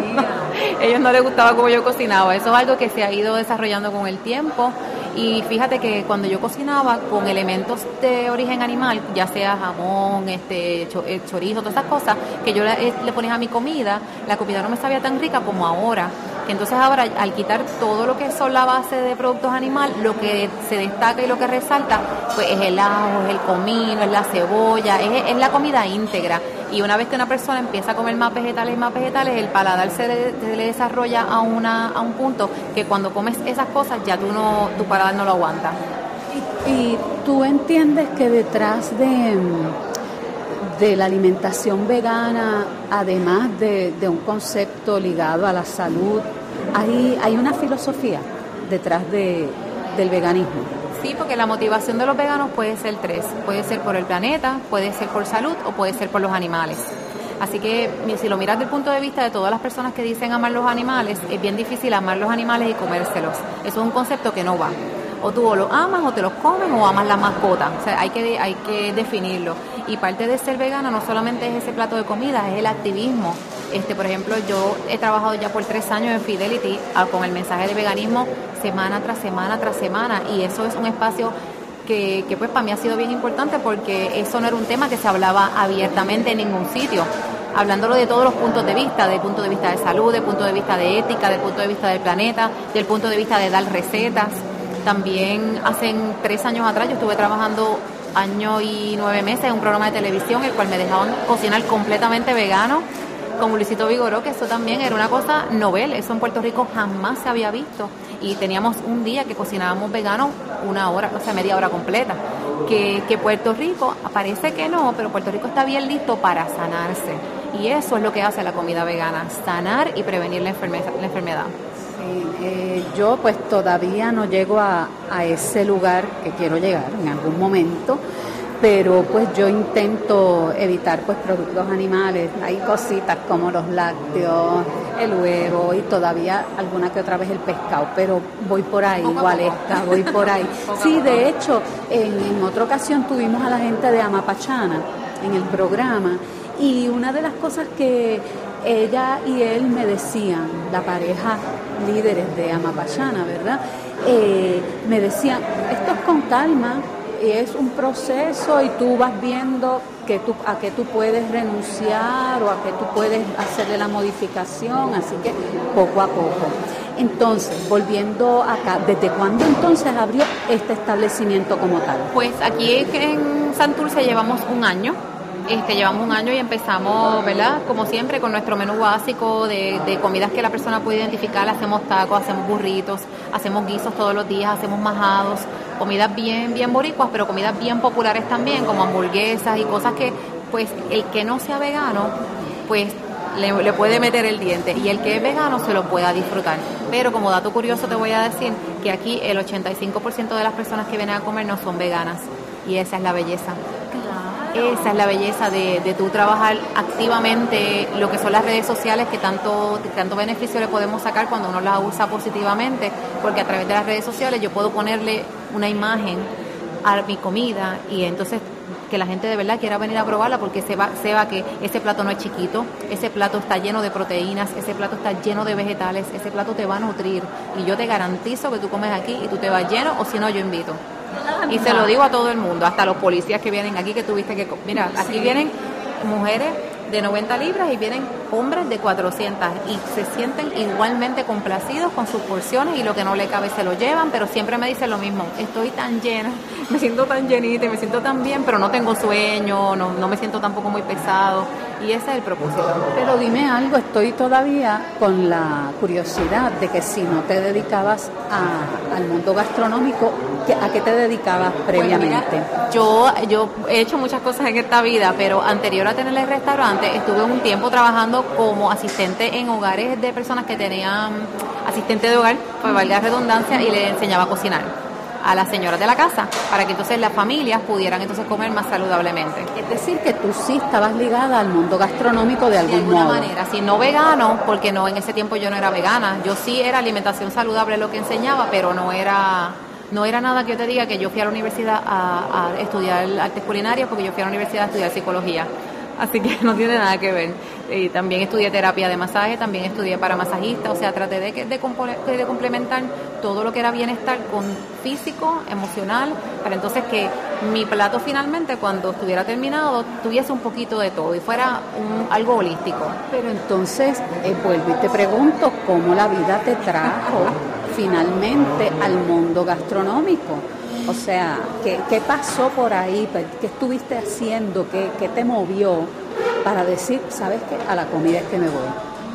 Ellos 0.82 1.00
no 1.00 1.12
les 1.12 1.24
gustaba 1.24 1.56
cómo 1.56 1.70
yo 1.70 1.84
cocinaba. 1.84 2.36
Eso 2.36 2.50
es 2.50 2.56
algo 2.56 2.78
que 2.78 2.90
se 2.90 3.04
ha 3.04 3.14
ido 3.14 3.36
desarrollando 3.36 3.92
con 3.94 4.08
el 4.08 4.18
tiempo. 4.18 4.74
Y 5.16 5.44
fíjate 5.48 5.80
que 5.80 6.04
cuando 6.04 6.28
yo 6.28 6.40
cocinaba 6.40 7.00
con 7.10 7.28
elementos 7.28 7.82
de 8.02 8.30
origen 8.30 8.62
animal, 8.62 9.00
ya 9.16 9.28
sea 9.28 9.58
jamón, 9.58 10.28
este 10.28 10.84
eh, 10.84 11.22
chorizo, 11.30 11.62
todas 11.62 11.74
esas 11.74 11.86
cosas, 11.86 12.16
que 12.46 12.54
yo 12.54 12.64
le, 12.64 12.94
le 13.04 13.14
ponía 13.14 13.34
a 13.34 13.38
mi 13.38 13.48
comida, 13.48 14.00
la 14.28 14.38
comida 14.38 14.62
no 14.62 14.70
me 14.70 14.78
sabía 14.78 15.02
tan 15.02 15.20
rica 15.20 15.42
como 15.42 15.66
ahora 15.66 16.10
entonces 16.52 16.78
ahora 16.78 17.04
al 17.18 17.34
quitar 17.34 17.62
todo 17.80 18.06
lo 18.06 18.18
que 18.18 18.32
son 18.32 18.54
la 18.54 18.66
base 18.66 18.96
de 18.98 19.16
productos 19.16 19.52
animales, 19.52 19.98
lo 20.04 20.20
que 20.20 20.50
se 20.68 20.76
destaca 20.76 21.22
y 21.22 21.28
lo 21.28 21.38
que 21.38 21.48
resalta, 21.48 22.00
pues 22.36 22.48
es 22.52 22.60
el 22.60 22.78
ajo, 22.78 23.24
es 23.24 23.30
el 23.30 23.40
comino, 23.40 24.02
es 24.02 24.12
la 24.12 24.24
cebolla, 24.24 25.00
es, 25.00 25.36
la 25.36 25.50
comida 25.50 25.86
íntegra. 25.88 26.42
Y 26.72 26.82
una 26.82 26.98
vez 26.98 27.08
que 27.08 27.16
una 27.16 27.26
persona 27.26 27.60
empieza 27.60 27.92
a 27.92 27.96
comer 27.96 28.16
más 28.16 28.34
vegetales 28.34 28.76
y 28.76 28.78
más 28.78 28.94
vegetales, 28.94 29.38
el 29.38 29.48
paladar 29.48 29.90
se 29.92 30.08
le, 30.08 30.66
desarrolla 30.66 31.22
a, 31.24 31.40
una, 31.40 31.94
un 32.02 32.14
punto 32.14 32.50
que 32.76 32.86
cuando 32.86 33.12
comes 33.14 33.38
esas 33.46 33.68
cosas 33.68 34.00
ya 34.06 34.18
tú 34.18 34.32
no, 34.32 34.70
tu 34.78 34.84
paladar 34.86 35.16
no 35.16 35.26
lo 35.26 35.32
aguanta. 35.32 35.72
Y, 36.68 36.98
tú 37.26 37.44
entiendes 37.44 38.10
que 38.18 38.30
detrás 38.30 38.98
de 38.98 39.38
de 40.80 40.96
la 40.96 41.06
alimentación 41.06 41.88
vegana, 41.88 42.66
además 42.90 43.60
de, 43.60 43.94
de, 44.02 44.10
un 44.10 44.18
concepto 44.18 45.00
ligado 45.00 45.46
a 45.46 45.54
la 45.54 45.64
salud 45.64 46.20
hay, 46.74 47.20
hay 47.22 47.36
una 47.36 47.54
filosofía 47.54 48.20
detrás 48.70 49.10
de, 49.12 49.50
del 49.98 50.10
veganismo. 50.10 50.62
Sí, 51.02 51.16
porque 51.18 51.36
la 51.36 51.46
motivación 51.46 51.98
de 51.98 52.06
los 52.06 52.16
veganos 52.16 52.52
puede 52.52 52.78
ser 52.78 52.96
tres. 53.02 53.26
Puede 53.46 53.64
ser 53.64 53.82
por 53.82 53.96
el 53.96 54.06
planeta, 54.06 54.60
puede 54.70 54.94
ser 54.94 55.08
por 55.10 55.26
salud 55.26 55.54
o 55.66 55.72
puede 55.72 55.94
ser 55.94 56.10
por 56.10 56.22
los 56.22 56.32
animales. 56.32 56.78
Así 57.40 57.58
que 57.58 57.90
si 58.22 58.30
lo 58.30 58.38
miras 58.38 58.58
desde 58.58 58.66
el 58.66 58.70
punto 58.70 58.92
de 58.92 59.00
vista 59.00 59.24
de 59.24 59.32
todas 59.32 59.50
las 59.50 59.60
personas 59.60 59.94
que 59.94 60.04
dicen 60.04 60.32
amar 60.32 60.52
los 60.52 60.66
animales, 60.68 61.20
es 61.28 61.42
bien 61.42 61.58
difícil 61.58 61.92
amar 61.94 62.18
los 62.18 62.30
animales 62.30 62.70
y 62.70 62.74
comérselos. 62.76 63.36
Eso 63.66 63.82
es 63.82 63.86
un 63.86 63.90
concepto 63.90 64.32
que 64.32 64.44
no 64.44 64.60
va. 64.60 64.70
O 65.24 65.32
tú 65.32 65.48
o 65.48 65.56
los 65.56 65.72
amas 65.72 66.04
o 66.04 66.12
te 66.12 66.22
los 66.22 66.34
comes 66.34 66.70
o 66.72 66.86
amas 66.86 67.08
la 67.08 67.18
mascota. 67.18 67.72
O 67.80 67.84
sea, 67.84 68.00
hay 68.00 68.12
que, 68.12 68.38
hay 68.38 68.54
que 68.54 68.94
definirlo. 68.94 69.56
Y 69.88 69.98
parte 69.98 70.28
de 70.28 70.38
ser 70.38 70.58
vegana 70.58 70.92
no 70.92 71.02
solamente 71.02 71.48
es 71.48 71.64
ese 71.64 71.74
plato 71.74 71.96
de 71.96 72.04
comida, 72.04 72.48
es 72.52 72.60
el 72.60 72.68
activismo 72.68 73.34
este, 73.74 73.96
por 73.96 74.06
ejemplo, 74.06 74.36
yo 74.48 74.76
he 74.90 74.98
trabajado 74.98 75.36
ya 75.36 75.50
por 75.50 75.64
tres 75.64 75.90
años 75.92 76.14
en 76.14 76.22
Fidelity 76.22 76.80
ah, 76.96 77.06
con 77.06 77.24
el 77.24 77.32
mensaje 77.32 77.68
de 77.68 77.74
veganismo 77.74 78.28
semana 78.62 79.02
tras 79.02 79.18
semana 79.20 79.60
tras 79.60 79.76
semana 79.76 80.22
y 80.36 80.42
eso 80.44 80.66
es 80.66 80.76
un 80.76 80.86
espacio 80.86 81.32
que, 81.88 82.36
pues 82.38 82.50
para 82.50 82.64
mí 82.64 82.72
ha 82.72 82.78
sido 82.78 82.96
bien 82.96 83.12
importante 83.12 83.60
porque 83.60 84.20
eso 84.20 84.40
no 84.40 84.48
era 84.48 84.56
un 84.56 84.66
tema 84.66 84.88
que 84.88 84.98
se 84.98 85.08
hablaba 85.08 85.52
abiertamente 85.58 86.32
en 86.32 86.38
ningún 86.38 86.70
sitio, 86.70 87.04
hablándolo 87.56 87.96
de 87.96 88.08
todos 88.08 88.24
los 88.24 88.34
puntos 88.34 88.66
de 88.66 88.74
vista, 88.74 89.08
del 89.08 89.20
punto 89.20 89.42
de 89.42 89.50
vista 89.50 89.72
de 89.72 89.78
salud, 89.78 90.14
del 90.14 90.24
punto 90.24 90.44
de 90.44 90.54
vista 90.54 90.78
de 90.78 91.00
ética, 91.00 91.30
del 91.30 91.42
punto 91.42 91.62
de 91.62 91.68
vista 91.68 91.90
del 91.90 92.00
planeta, 92.00 92.50
del 92.74 92.86
punto 92.86 93.10
de 93.10 93.18
vista 93.18 93.40
de 93.40 93.50
dar 93.50 93.66
recetas. 93.72 94.30
También 94.86 95.60
hace 95.64 95.94
tres 96.24 96.46
años 96.46 96.66
atrás 96.66 96.88
yo 96.88 96.94
estuve 96.94 97.16
trabajando 97.16 97.78
año 98.16 98.62
y 98.62 98.96
nueve 98.98 99.22
meses 99.22 99.46
en 99.46 99.54
un 99.54 99.60
programa 99.60 99.86
de 99.86 99.92
televisión 99.92 100.44
el 100.44 100.52
cual 100.52 100.68
me 100.68 100.78
dejaban 100.78 101.10
cocinar 101.28 101.64
completamente 101.64 102.34
vegano 102.34 102.82
como 103.42 103.56
Luisito 103.56 103.88
Vigoró, 103.88 104.22
que 104.22 104.30
eso 104.30 104.46
también 104.46 104.82
era 104.82 104.94
una 104.94 105.10
cosa 105.10 105.48
novel, 105.50 105.94
eso 105.94 106.14
en 106.14 106.20
Puerto 106.20 106.42
Rico 106.42 106.68
jamás 106.74 107.20
se 107.20 107.28
había 107.28 107.50
visto. 107.50 107.90
Y 108.22 108.36
teníamos 108.36 108.78
un 108.86 109.04
día 109.04 109.26
que 109.26 109.34
cocinábamos 109.34 109.92
vegano 109.92 110.30
una 110.70 110.92
hora, 110.92 111.10
o 111.14 111.20
sea, 111.20 111.34
media 111.34 111.58
hora 111.58 111.70
completa. 111.70 112.14
Que, 112.70 113.02
que 113.08 113.18
Puerto 113.18 113.54
Rico, 113.54 113.96
parece 114.14 114.54
que 114.54 114.70
no, 114.70 114.94
pero 114.96 115.10
Puerto 115.10 115.32
Rico 115.32 115.48
está 115.48 115.66
bien 115.66 115.88
listo 115.88 116.18
para 116.18 116.48
sanarse. 116.50 117.16
Y 117.60 117.68
eso 117.68 117.98
es 117.98 118.04
lo 118.04 118.14
que 118.14 118.22
hace 118.22 118.44
la 118.44 118.54
comida 118.54 118.84
vegana, 118.84 119.26
sanar 119.44 119.92
y 119.96 120.04
prevenir 120.04 120.44
la 120.44 120.50
enfermedad. 120.50 120.92
La 121.00 121.08
enfermedad. 121.08 121.46
Eh, 122.44 122.84
yo 122.96 123.18
pues 123.18 123.38
todavía 123.50 124.12
no 124.12 124.26
llego 124.26 124.60
a, 124.60 124.88
a 125.12 125.26
ese 125.26 125.66
lugar 125.66 126.06
que 126.24 126.30
quiero 126.32 126.58
llegar 126.58 126.92
en 127.00 127.08
algún 127.08 127.40
momento 127.40 127.98
pero 128.62 129.02
pues 129.04 129.28
yo 129.36 129.50
intento 129.50 130.54
evitar 130.56 131.00
pues 131.02 131.18
productos 131.18 131.68
animales. 131.68 132.30
Hay 132.44 132.58
cositas 132.58 133.18
como 133.28 133.50
los 133.50 133.68
lácteos, 133.70 134.64
el 135.00 135.14
huevo 135.16 135.74
y 135.74 135.80
todavía 135.82 136.46
alguna 136.58 136.92
que 136.94 137.00
otra 137.00 137.18
vez 137.18 137.32
el 137.32 137.40
pescado, 137.40 137.88
pero 137.96 138.22
voy 138.48 138.62
por 138.62 138.86
ahí, 138.86 139.04
esta, 139.04 139.84
voy 139.86 140.04
por 140.04 140.30
ahí. 140.30 140.48
Sí, 140.84 141.02
de 141.02 141.30
hecho, 141.30 141.62
en, 141.90 142.14
en 142.14 142.44
otra 142.44 142.64
ocasión 142.64 143.04
tuvimos 143.08 143.44
a 143.44 143.50
la 143.50 143.58
gente 143.58 143.92
de 143.92 144.02
Amapachana 144.02 144.80
en 145.26 145.34
el 145.34 145.44
programa 145.44 146.18
y 146.60 146.88
una 146.88 147.12
de 147.12 147.22
las 147.22 147.34
cosas 147.34 147.68
que 147.78 148.20
ella 148.64 149.20
y 149.26 149.42
él 149.42 149.64
me 149.64 149.86
decían, 149.86 150.48
la 150.72 150.82
pareja 150.82 151.38
líderes 151.88 152.36
de 152.36 152.52
Amapachana, 152.52 153.24
¿verdad? 153.24 153.60
Eh, 154.08 154.62
me 154.88 155.00
decían, 155.00 155.40
esto 155.72 155.94
es 155.94 156.00
con 156.02 156.22
calma, 156.22 156.76
es 157.22 157.56
un 157.56 157.70
proceso 157.70 158.62
y 158.62 158.70
tú 158.80 158.98
vas 158.98 159.20
viendo 159.22 159.82
que 160.08 160.20
tú, 160.20 160.34
a 160.46 160.58
qué 160.58 160.72
tú 160.72 160.84
puedes 160.86 161.30
renunciar 161.32 162.42
o 162.42 162.50
a 162.50 162.64
qué 162.64 162.72
tú 162.72 162.86
puedes 162.94 163.22
hacerle 163.38 163.78
la 163.78 163.88
modificación, 163.88 164.94
así 164.96 165.16
que 165.24 165.32
poco 165.76 166.02
a 166.02 166.08
poco. 166.08 166.48
Entonces, 166.98 167.68
volviendo 167.70 168.44
acá, 168.44 168.80
¿desde 168.86 169.10
cuándo 169.10 169.46
entonces 169.46 169.88
abrió 169.96 170.24
este 170.50 170.74
establecimiento 170.74 171.58
como 171.58 171.80
tal? 171.80 171.98
Pues 172.14 172.32
aquí 172.42 172.86
en 172.94 173.54
Santurce 173.56 174.04
llevamos 174.04 174.42
un 174.52 174.64
año 174.64 174.94
este, 175.54 175.76
llevamos 175.76 176.04
un 176.04 176.12
año 176.12 176.32
y 176.32 176.38
empezamos, 176.38 177.24
¿verdad? 177.26 177.60
Como 177.68 177.86
siempre, 177.86 178.20
con 178.20 178.32
nuestro 178.32 178.56
menú 178.56 178.80
básico 178.80 179.48
de, 179.48 179.80
de, 179.86 180.00
comidas 180.00 180.32
que 180.32 180.42
la 180.42 180.50
persona 180.50 180.80
puede 180.80 181.00
identificar. 181.00 181.48
Hacemos 181.48 181.84
tacos, 181.88 182.22
hacemos 182.22 182.48
burritos, 182.48 183.02
hacemos 183.34 183.66
guisos 183.66 183.94
todos 183.96 184.14
los 184.14 184.28
días, 184.28 184.58
hacemos 184.58 184.80
majados, 184.80 185.42
comidas 185.80 186.14
bien, 186.16 186.54
bien 186.54 186.72
boricuas, 186.72 187.10
pero 187.12 187.28
comidas 187.28 187.58
bien 187.60 187.80
populares 187.82 188.28
también, 188.30 188.66
como 188.66 188.84
hamburguesas 188.84 189.60
y 189.60 189.64
cosas 189.64 189.94
que, 189.94 190.14
pues, 190.52 190.70
el 190.90 191.04
que 191.06 191.24
no 191.24 191.40
sea 191.40 191.58
vegano, 191.60 192.06
pues 192.68 192.94
le, 193.38 193.64
le, 193.64 193.74
puede 193.74 194.00
meter 194.00 194.26
el 194.26 194.40
diente 194.40 194.76
y 194.78 194.90
el 194.90 195.00
que 195.02 195.18
es 195.18 195.24
vegano 195.24 195.60
se 195.60 195.74
lo 195.74 195.84
pueda 195.84 196.14
disfrutar. 196.14 196.58
Pero 196.90 197.12
como 197.12 197.32
dato 197.32 197.52
curioso 197.52 197.88
te 197.88 197.96
voy 197.96 198.12
a 198.12 198.22
decir 198.22 198.54
que 198.84 198.92
aquí 198.92 199.20
el 199.24 199.38
85% 199.38 200.36
de 200.36 200.44
las 200.44 200.54
personas 200.54 200.88
que 200.88 200.98
vienen 200.98 201.16
a 201.16 201.22
comer 201.22 201.46
no 201.46 201.58
son 201.58 201.78
veganas 201.78 202.18
Y 202.68 202.76
esa 202.76 202.98
es 202.98 203.04
la 203.04 203.14
belleza. 203.14 203.54
Esa 204.54 204.90
es 204.90 204.96
la 204.96 205.06
belleza 205.06 205.50
de, 205.50 205.80
de 205.80 205.94
tú 205.94 206.10
trabajar 206.10 206.58
activamente 206.76 207.88
lo 207.98 208.12
que 208.12 208.18
son 208.18 208.34
las 208.34 208.44
redes 208.44 208.66
sociales, 208.66 209.08
que 209.08 209.18
tanto, 209.18 209.80
tanto 209.96 210.16
beneficio 210.16 210.60
le 210.60 210.68
podemos 210.68 211.02
sacar 211.02 211.30
cuando 211.30 211.50
uno 211.50 211.62
las 211.62 211.80
usa 211.80 212.08
positivamente, 212.08 212.92
porque 213.22 213.42
a 213.42 213.46
través 213.46 213.68
de 213.68 213.74
las 213.74 213.86
redes 213.86 214.04
sociales 214.04 214.42
yo 214.42 214.50
puedo 214.50 214.72
ponerle 214.72 215.24
una 215.56 215.70
imagen 215.70 216.18
a 216.84 217.02
mi 217.04 217.16
comida 217.16 217.78
y 217.90 218.04
entonces 218.04 218.42
que 218.90 218.98
la 218.98 219.06
gente 219.06 219.28
de 219.28 219.38
verdad 219.38 219.58
quiera 219.58 219.78
venir 219.78 219.98
a 219.98 220.04
probarla 220.04 220.38
porque 220.38 220.62
se 220.62 220.76
va, 220.76 220.90
se 221.02 221.14
va 221.14 221.28
que 221.30 221.46
ese 221.62 221.80
plato 221.80 222.04
no 222.04 222.10
es 222.10 222.18
chiquito, 222.18 222.66
ese 222.90 223.10
plato 223.10 223.38
está 223.38 223.58
lleno 223.58 223.82
de 223.82 223.90
proteínas, 223.90 224.50
ese 224.58 224.76
plato 224.76 224.98
está 224.98 225.14
lleno 225.22 225.46
de 225.46 225.56
vegetales, 225.56 226.08
ese 226.14 226.30
plato 226.30 226.52
te 226.52 226.66
va 226.66 226.76
a 226.76 226.80
nutrir 226.82 227.24
y 227.58 227.66
yo 227.66 227.78
te 227.78 227.86
garantizo 227.86 228.52
que 228.52 228.60
tú 228.60 228.68
comes 228.68 228.92
aquí 228.92 229.18
y 229.24 229.28
tú 229.30 229.38
te 229.38 229.50
vas 229.50 229.72
lleno 229.72 229.94
o 229.98 230.04
si 230.04 230.20
no 230.20 230.30
yo 230.30 230.42
invito. 230.42 230.74
Y 231.50 231.60
se 231.60 231.74
lo 231.74 231.86
digo 231.86 232.04
a 232.04 232.10
todo 232.10 232.30
el 232.30 232.38
mundo, 232.38 232.66
hasta 232.66 232.86
los 232.86 232.98
policías 232.98 233.42
que 233.42 233.52
vienen 233.52 233.78
aquí 233.78 233.94
que 233.94 234.04
tuviste 234.04 234.36
que... 234.36 234.48
Mira, 234.66 234.92
aquí 234.98 235.20
vienen 235.20 235.52
mujeres 236.06 236.50
de 236.92 237.02
90 237.02 237.38
libras 237.38 237.72
y 237.72 237.78
vienen 237.78 238.04
hombres 238.32 238.68
de 238.70 238.78
400 238.78 239.48
y 239.70 239.78
se 239.96 240.06
sienten 240.14 240.52
igualmente 240.58 241.24
complacidos 241.24 241.92
con 241.94 242.06
sus 242.06 242.22
porciones 242.22 242.78
y 242.78 242.84
lo 242.84 242.94
que 242.94 243.04
no 243.04 243.16
le 243.16 243.28
cabe 243.28 243.50
se 243.50 243.64
lo 243.64 243.74
llevan, 243.74 244.10
pero 244.12 244.28
siempre 244.28 244.58
me 244.58 244.68
dicen 244.68 244.90
lo 244.90 244.98
mismo, 244.98 245.26
estoy 245.40 245.70
tan 245.70 246.02
llena, 246.02 246.32
me 246.70 246.80
siento 246.80 247.06
tan 247.06 247.30
llenita, 247.30 247.68
me 247.70 247.78
siento 247.78 248.02
tan 248.02 248.24
bien, 248.24 248.44
pero 248.44 248.60
no 248.60 248.70
tengo 248.70 248.94
sueño, 248.94 249.76
no, 249.76 249.94
no 249.94 250.08
me 250.08 250.18
siento 250.18 250.40
tampoco 250.40 250.70
muy 250.70 250.82
pesado 250.82 251.46
y 251.86 251.92
ese 251.92 252.12
es 252.12 252.16
el 252.18 252.22
propósito. 252.22 252.64
Pero 252.96 253.18
dime 253.18 253.50
algo, 253.50 253.78
estoy 253.78 254.12
todavía 254.14 254.94
con 255.00 255.30
la 255.30 255.72
curiosidad 255.80 256.52
de 256.54 256.68
que 256.68 256.82
si 256.82 257.02
no 257.02 257.22
te 257.22 257.42
dedicabas 257.42 258.10
al 258.96 259.06
mundo 259.06 259.34
gastronómico, 259.34 260.12
¿a 260.62 260.70
qué 260.70 260.82
te 260.82 260.92
dedicabas 260.92 261.52
previamente? 261.66 262.42
yo, 262.72 263.12
yo 263.28 263.50
he 263.70 263.82
hecho 263.82 263.98
muchas 263.98 264.22
cosas 264.22 264.48
en 264.48 264.58
esta 264.58 264.82
vida, 264.82 265.14
pero 265.18 265.42
anterior 265.42 265.88
a 265.88 265.94
tener 265.94 266.18
el 266.18 266.28
restaurante 266.28 266.96
estuve 266.96 267.24
un 267.24 267.40
tiempo 267.42 267.70
trabajando 267.70 268.24
como 268.38 268.72
asistente 268.72 269.38
en 269.38 269.50
hogares 269.50 270.00
de 270.00 270.14
personas 270.14 270.46
que 270.46 270.56
tenían 270.56 271.12
asistente 271.68 272.10
de 272.10 272.18
hogar, 272.18 272.36
pues 272.62 272.74
valga 272.74 272.96
la 272.96 273.02
redundancia, 273.02 273.62
y 273.62 273.72
le 273.72 273.90
enseñaba 273.90 274.24
a 274.24 274.28
cocinar 274.28 274.91
a 275.24 275.36
las 275.36 275.50
señoras 275.50 275.80
de 275.80 275.86
la 275.86 275.96
casa 275.96 276.28
para 276.50 276.66
que 276.66 276.72
entonces 276.72 277.00
las 277.00 277.12
familias 277.14 277.62
pudieran 277.62 278.02
entonces 278.02 278.26
comer 278.26 278.52
más 278.52 278.68
saludablemente. 278.68 279.42
Es 279.58 279.70
decir, 279.70 280.00
que 280.00 280.14
tú 280.14 280.34
sí 280.34 280.58
estabas 280.58 280.96
ligada 280.96 281.40
al 281.40 281.50
mundo 281.50 281.78
gastronómico 281.78 282.50
de, 282.50 282.58
algún 282.58 282.72
de 282.72 282.82
alguna 282.82 283.06
manera, 283.06 283.46
si 283.46 283.62
no 283.62 283.78
vegano, 283.78 284.40
porque 284.46 284.72
no 284.72 284.88
en 284.88 284.98
ese 284.98 285.14
tiempo 285.14 285.36
yo 285.36 285.50
no 285.50 285.56
era 285.56 285.70
vegana, 285.70 286.18
yo 286.26 286.36
sí 286.36 286.62
era 286.62 286.80
alimentación 286.80 287.32
saludable 287.32 287.78
lo 287.78 287.90
que 287.92 287.98
enseñaba, 287.98 288.48
pero 288.52 288.74
no 288.74 288.92
era 288.92 289.52
no 289.92 290.06
era 290.06 290.22
nada 290.22 290.46
que 290.46 290.54
yo 290.54 290.58
te 290.58 290.68
diga 290.68 290.86
que 290.86 290.98
yo 290.98 291.10
fui 291.10 291.20
a 291.20 291.26
la 291.26 291.32
universidad 291.32 291.82
a, 291.86 292.48
a 292.48 292.62
estudiar 292.62 293.06
artes 293.20 293.44
culinarias 293.44 293.90
porque 293.90 294.06
yo 294.06 294.14
fui 294.14 294.22
a 294.22 294.26
la 294.26 294.30
universidad 294.30 294.64
a 294.64 294.68
estudiar 294.68 294.90
psicología 294.90 295.46
así 296.02 296.20
que 296.20 296.38
no 296.42 296.56
tiene 296.56 296.78
nada 296.78 296.98
que 296.98 297.12
ver. 297.12 297.34
Y 297.72 297.90
también 297.90 298.22
estudié 298.22 298.52
terapia 298.52 298.90
de 298.90 298.98
masaje, 298.98 299.38
también 299.38 299.66
estudié 299.66 299.98
para 299.98 300.16
masajista, 300.16 300.72
o 300.72 300.76
sea, 300.76 300.92
traté 300.92 301.20
de, 301.20 301.32
de, 301.32 301.46
de 301.46 302.26
complementar 302.26 302.84
todo 303.22 303.44
lo 303.44 303.54
que 303.54 303.60
era 303.60 303.72
bienestar 303.72 304.18
con 304.32 304.44
físico, 304.84 305.42
emocional, 305.50 306.10
para 306.44 306.56
entonces 306.56 306.84
que 306.86 307.08
mi 307.54 307.66
plato 307.66 308.00
finalmente 308.00 308.58
cuando 308.58 308.92
estuviera 308.92 309.24
terminado 309.24 309.86
tuviese 310.04 310.32
un 310.32 310.40
poquito 310.40 310.80
de 310.80 310.92
todo 310.92 311.16
y 311.16 311.20
fuera 311.20 311.62
un, 311.78 312.12
algo 312.12 312.36
holístico. 312.36 312.86
Pero 313.10 313.30
entonces, 313.30 314.00
eh, 314.24 314.36
vuelvo 314.44 314.72
y 314.72 314.82
te 314.82 314.90
pregunto, 314.90 315.52
¿cómo 315.66 315.96
la 315.96 316.08
vida 316.08 316.42
te 316.44 316.56
trajo 316.56 317.26
finalmente 317.76 318.72
al 318.82 318.96
mundo 318.96 319.46
gastronómico? 319.46 320.36
O 320.88 320.94
sea, 320.94 321.40
¿qué, 321.64 321.80
qué 321.90 322.02
pasó 322.02 322.50
por 322.50 322.74
ahí? 322.74 323.08
¿Qué 323.40 323.46
estuviste 323.46 323.98
haciendo? 323.98 324.68
¿Qué, 324.70 324.90
qué 324.98 325.10
te 325.10 325.24
movió 325.24 325.86
para 326.44 326.64
decir, 326.64 327.02
sabes 327.10 327.42
qué, 327.50 327.58
a 327.70 327.76
la 327.76 327.86
comida 327.88 328.20
es 328.20 328.26
que 328.26 328.38
me 328.38 328.48
voy? 328.48 328.68